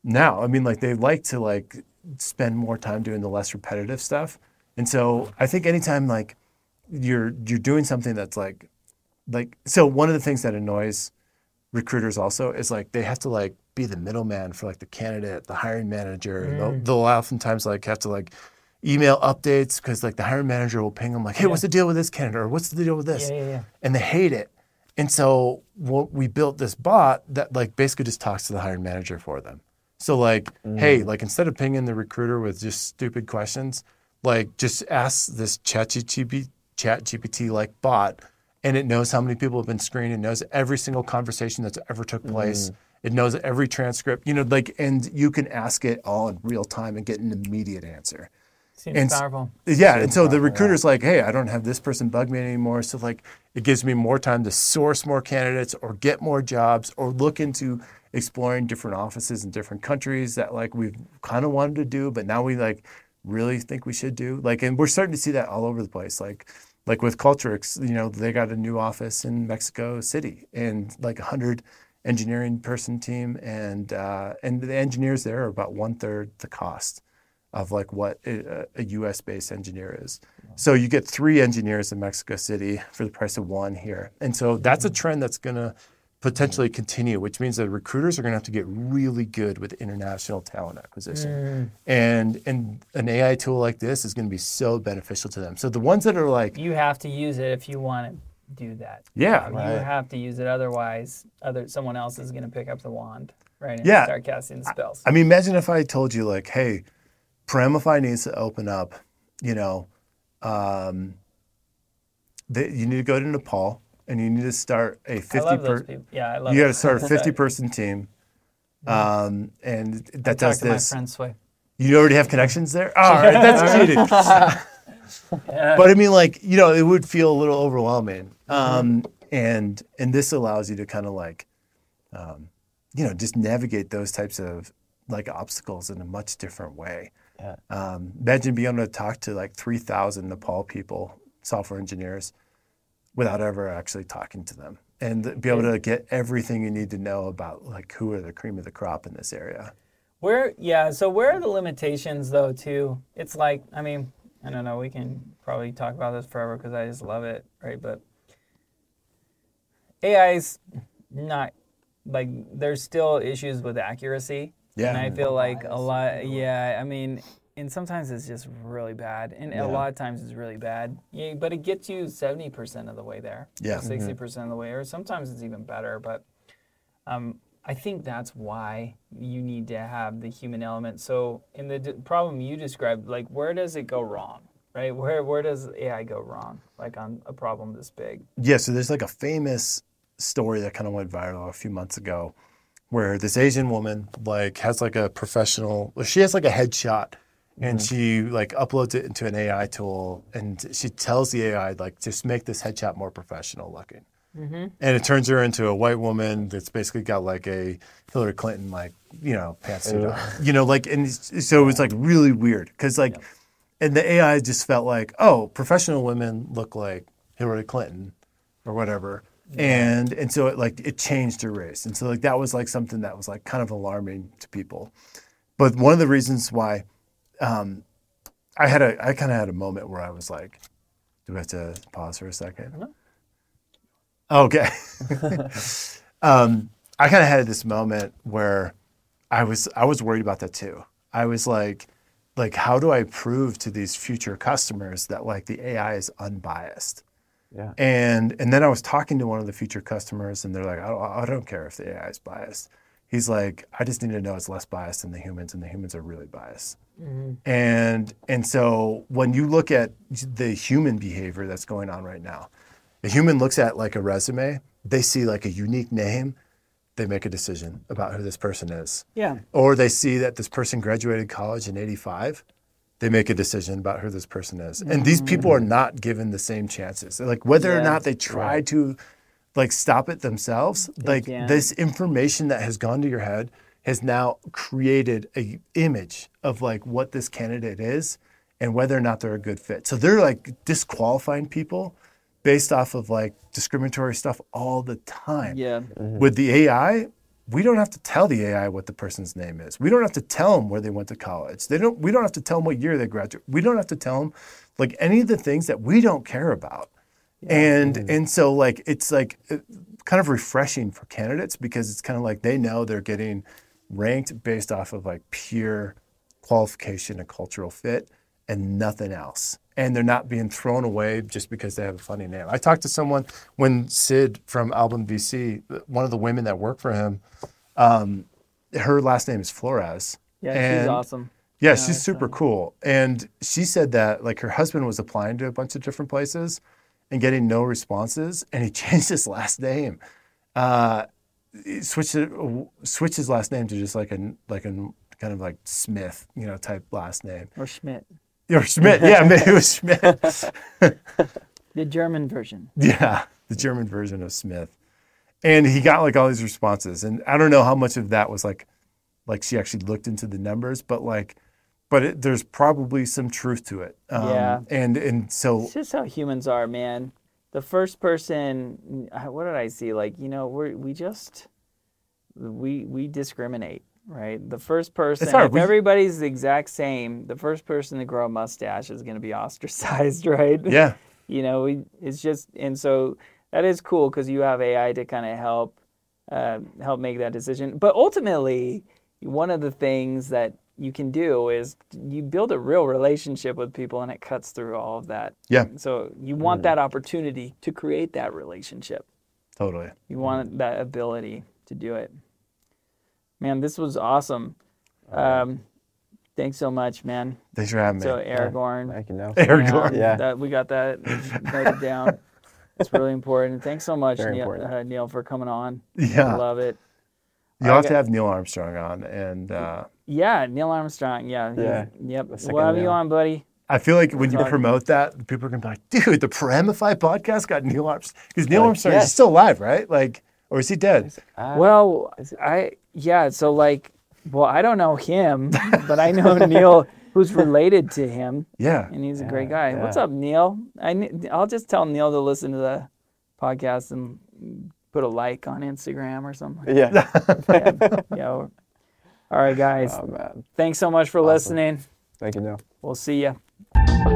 [0.03, 0.43] now.
[0.43, 1.84] I mean, like they like to like
[2.17, 4.38] spend more time doing the less repetitive stuff.
[4.77, 6.36] And so I think anytime like
[6.91, 8.69] you're you're doing something that's like
[9.27, 11.11] like so one of the things that annoys
[11.73, 15.47] recruiters also is like they have to like be the middleman for like the candidate,
[15.47, 16.55] the hiring manager.
[16.57, 16.86] They'll, mm.
[16.86, 18.36] they'll oftentimes like have to like
[18.86, 21.88] email updates because like the hiring manager will ping them like, hey, what's the deal
[21.88, 23.29] with this candidate or what's the deal with this?
[23.29, 23.63] Yeah, yeah, yeah.
[23.82, 24.49] and they hate it.
[24.97, 28.84] And so what we built this bot that like basically just talks to the hiring
[28.84, 29.61] manager for them.
[29.99, 31.05] So like, hey, mm.
[31.05, 33.84] like instead of pinging the recruiter with just stupid questions,
[34.23, 38.21] like just ask this ChatGPT chat GPT like bot
[38.63, 41.77] and it knows how many people have been screened, it knows every single conversation that's
[41.89, 42.69] ever took place.
[42.69, 42.75] Mm.
[43.03, 46.63] It knows every transcript, you know, like and you can ask it all in real
[46.63, 48.29] time and get an immediate answer.
[48.82, 49.51] Seems and powerful.
[49.67, 52.82] Yeah, and so the recruiter's like, "Hey, I don't have this person bug me anymore."
[52.82, 53.21] So like,
[53.53, 57.39] it gives me more time to source more candidates, or get more jobs, or look
[57.39, 57.79] into
[58.13, 62.25] exploring different offices in different countries that like we've kind of wanted to do, but
[62.25, 62.88] now we like
[63.23, 64.41] really think we should do.
[64.43, 66.19] Like, and we're starting to see that all over the place.
[66.19, 66.49] Like,
[66.88, 71.19] like with Cultrix, you know, they got a new office in Mexico City, and like
[71.19, 71.61] a hundred
[72.03, 77.03] engineering person team, and uh, and the engineers there are about one third the cost
[77.53, 79.21] of like what a, a U.S.
[79.21, 80.19] based engineer is.
[80.55, 84.35] So you get three engineers in Mexico City for the price of one here, and
[84.35, 84.95] so that's a mm.
[84.95, 85.75] trend that's going to
[86.21, 89.73] potentially continue, which means that recruiters are going to have to get really good with
[89.73, 91.69] international talent acquisition, mm.
[91.87, 95.57] and and an AI tool like this is going to be so beneficial to them.
[95.57, 98.21] So the ones that are like, You have to use it if you want to
[98.55, 99.03] do that.
[99.15, 99.81] yeah, You Right.
[99.81, 103.33] have to use it, otherwise, other someone else is going to pick up the wand,
[103.59, 103.79] right?
[103.79, 104.03] And Yeah.
[104.05, 105.01] start casting the spells.
[105.05, 106.83] I mean, imagine if I told you like, hey,
[107.51, 108.95] Paramify needs to open up,
[109.41, 109.87] you know,
[110.41, 111.15] um,
[112.55, 115.63] you need to go to Nepal and you need to start a I 50 love
[115.63, 116.01] those per.
[116.11, 116.53] Yeah, I love.
[116.53, 118.07] you got to start a 50 person team.
[118.87, 120.89] Um, and that does to my this.
[120.89, 121.35] friend Sway.
[121.77, 122.97] You already have connections there?
[122.97, 124.05] All right, that's cheating.
[125.47, 128.31] But I mean, like, you know, it would feel a little overwhelming.
[128.47, 131.47] Um, and and this allows you to kind of like,
[132.13, 132.49] um,
[132.95, 134.71] you know, just navigate those types of
[135.09, 137.11] like obstacles in a much different way.
[137.41, 137.55] Yeah.
[137.69, 142.33] Um, imagine being able to talk to like 3,000 Nepal people, software engineers,
[143.15, 146.97] without ever actually talking to them and be able to get everything you need to
[146.97, 149.73] know about like who are the cream of the crop in this area.
[150.19, 150.91] Where, yeah.
[150.91, 152.53] So where are the limitations though?
[152.53, 153.01] Too.
[153.15, 154.13] It's like, I mean,
[154.45, 154.77] I don't know.
[154.77, 157.81] We can probably talk about this forever because I just love it, right?
[157.81, 158.01] But
[160.03, 160.59] AI's
[161.09, 161.53] not
[162.05, 164.53] like there's still issues with accuracy.
[164.76, 164.89] Yeah.
[164.89, 166.78] And I feel like a lot, yeah.
[166.80, 167.22] I mean,
[167.57, 170.97] and sometimes it's just really bad, and a lot of times it's really bad.
[171.11, 173.49] Yeah, but it gets you seventy percent of the way there.
[173.61, 173.80] Yeah.
[173.80, 175.99] 60 percent of the way, or sometimes it's even better.
[175.99, 176.24] But
[177.05, 181.01] um, I think that's why you need to have the human element.
[181.01, 184.41] So in the d- problem you described, like where does it go wrong,
[184.74, 184.95] right?
[184.95, 188.24] Where where does AI go wrong, like on a problem this big?
[188.41, 189.84] Yeah, so there's like a famous
[190.17, 192.34] story that kind of went viral a few months ago
[192.91, 197.13] where this Asian woman like has like a professional she has like a headshot
[197.59, 197.95] and mm-hmm.
[197.95, 202.23] she like uploads it into an AI tool and she tells the AI like just
[202.25, 204.05] make this headshot more professional looking.
[204.37, 204.67] Mm-hmm.
[204.79, 207.79] And it turns her into a white woman that's basically got like a
[208.13, 211.91] Hillary Clinton like you know pantsuit on, you know like and so it was like
[211.93, 213.17] really weird because like
[213.81, 218.13] and the AI just felt like, oh, professional women look like Hillary Clinton
[218.63, 219.23] or whatever.
[219.57, 221.85] And and so it like it changed her race.
[221.85, 224.93] And so like that was like something that was like kind of alarming to people.
[225.57, 226.85] But one of the reasons why
[227.41, 227.83] um,
[228.57, 230.59] I had a I kind of had a moment where I was like,
[231.27, 232.87] do we have to pause for a second?
[234.31, 234.69] Okay.
[236.21, 238.73] um, I kind of had this moment where
[239.31, 240.83] I was I was worried about that too.
[241.13, 241.87] I was like,
[242.37, 247.03] like how do I prove to these future customers that like the AI is unbiased?
[247.55, 247.73] Yeah.
[247.77, 250.79] And and then I was talking to one of the future customers, and they're like,
[250.79, 252.69] I don't, I don't care if the AI is biased.
[253.07, 255.67] He's like, I just need to know it's less biased than the humans, and the
[255.67, 256.77] humans are really biased.
[257.01, 257.33] Mm-hmm.
[257.45, 262.49] And and so when you look at the human behavior that's going on right now,
[263.03, 266.35] a human looks at like a resume, they see like a unique name,
[266.95, 269.05] they make a decision about who this person is.
[269.15, 269.39] Yeah.
[269.51, 272.43] Or they see that this person graduated college in 85,
[273.01, 274.81] they make a decision about who this person is.
[274.81, 275.27] And these mm.
[275.27, 277.19] people are not given the same chances.
[277.19, 278.95] Like whether or not they try to
[279.55, 281.47] like stop it themselves, like can't.
[281.47, 283.49] this information that has gone to your head
[283.81, 288.19] has now created a image of like what this candidate is
[288.59, 289.87] and whether or not they're a good fit.
[289.87, 291.95] So they're like disqualifying people
[292.43, 295.57] based off of like discriminatory stuff all the time.
[295.57, 295.79] Yeah.
[295.79, 296.19] Mm-hmm.
[296.19, 297.07] With the AI,
[297.51, 299.79] we don't have to tell the AI what the person's name is.
[299.79, 301.67] We don't have to tell them where they went to college.
[301.67, 301.99] They don't.
[301.99, 303.43] We don't have to tell them what year they graduated.
[303.47, 304.33] We don't have to tell them
[304.77, 306.89] like any of the things that we don't care about.
[307.47, 309.57] And and so like it's like uh,
[310.05, 313.43] kind of refreshing for candidates because it's kind of like they know they're getting
[313.89, 315.95] ranked based off of like pure
[316.41, 318.09] qualification and cultural fit
[318.47, 319.57] and nothing else.
[319.78, 322.45] And they're not being thrown away just because they have a funny name.
[322.49, 326.80] I talked to someone when Sid from Album VC, one of the women that work
[326.80, 327.22] for him,
[327.78, 328.26] um,
[328.74, 330.17] her last name is Flores.
[330.41, 331.30] Yeah, she's awesome.
[331.59, 332.74] Yeah, Yeah, she's super cool.
[332.84, 336.59] And she said that like her husband was applying to a bunch of different places
[337.11, 339.99] and getting no responses, and he changed his last name.
[340.55, 341.05] Uh,
[341.65, 342.32] he switched it,
[342.84, 344.72] switched his last name to just like a like a
[345.19, 347.47] kind of like Smith, you know, type last name.
[347.57, 348.05] Or Schmidt.
[348.51, 350.43] Or Schmidt, yeah, maybe it was Schmidt.
[351.73, 352.69] The German version.
[352.75, 354.77] Yeah, the German version of Smith.
[355.43, 357.03] And he got like all these responses.
[357.05, 358.67] And I don't know how much of that was like
[359.25, 361.37] like she actually looked into the numbers, but like
[361.89, 363.97] but it, there's probably some truth to it.
[364.09, 364.59] Um, Yeah.
[364.69, 367.13] And and so It's just how humans are, man.
[367.51, 369.93] The first person, uh, what did I see?
[369.93, 371.47] Like, you know, we're we just
[372.35, 374.47] we we discriminate, right?
[374.49, 378.29] The first person, if We- everybody's the exact same, the first person to grow a
[378.29, 380.59] mustache is going to be ostracized, right?
[380.65, 380.95] yeah,
[381.27, 383.17] you know, we, it's just, and so
[383.51, 385.77] that is cool because you have AI to kind of help
[386.31, 387.77] uh, help make that decision.
[387.77, 388.83] But ultimately,
[389.21, 393.73] one of the things that you can do is you build a real relationship with
[393.73, 395.33] people, and it cuts through all of that.
[395.49, 399.05] yeah, So you want that opportunity to create that relationship.
[399.55, 399.89] totally.
[400.07, 402.11] You want that ability to do it.
[403.41, 404.55] Man, this was awesome.
[405.11, 405.61] Um,
[406.37, 407.35] thanks so much, man.
[407.55, 408.03] Thanks for having me.
[408.03, 409.33] So Aragorn, I can know.
[409.35, 409.97] Aragorn.
[409.97, 410.15] Yeah.
[410.15, 411.01] that we got that
[411.51, 412.17] noted down.
[412.79, 413.61] It's really important.
[413.63, 414.73] Thanks so much, Neal, important.
[414.73, 415.81] uh, Neal, for coming on.
[415.95, 416.05] Yeah.
[416.05, 416.35] I Yeah.
[416.37, 416.77] love it.
[417.59, 419.03] You'll have I to have Neil Armstrong on.
[419.03, 421.27] And uh, Yeah, Neil Armstrong.
[421.29, 421.53] Yeah.
[421.53, 421.85] he- Yeah.
[422.03, 422.29] Yep.
[422.29, 422.91] The second We'll have you Neil.
[422.91, 423.45] on, buddy.
[423.69, 426.27] I feel like when you promote that, people are going to be like, dude, the
[426.27, 428.21] Paramify podcast got Neil Armstrong.
[428.29, 429.05] Because Neil Like, Armstrong yes.
[429.05, 429.89] is still alive, right?
[429.89, 431.13] Like, or is he dead?
[431.37, 433.29] Ah, Well, I yeah.
[433.29, 433.91] So like,
[434.31, 435.51] well, I don't know him,
[435.87, 438.87] but I know Neil, who's related to him, Yeah.
[438.91, 439.81] and he's a great Yeah, guy.
[439.81, 440.59] What's up, Neil?
[440.81, 442.87] I I'll just tell Neil to listen to the
[443.41, 444.19] podcast and
[444.91, 446.75] put a like on Instagram or something.
[446.75, 447.07] yeah.
[448.15, 448.27] Yeah.
[448.29, 448.49] All
[449.31, 449.93] right, guys.
[449.93, 450.43] oh man.
[450.57, 451.79] Thanks so much for listening.
[452.20, 452.59] Thank you, Neal.
[452.82, 454.11] We'll see you.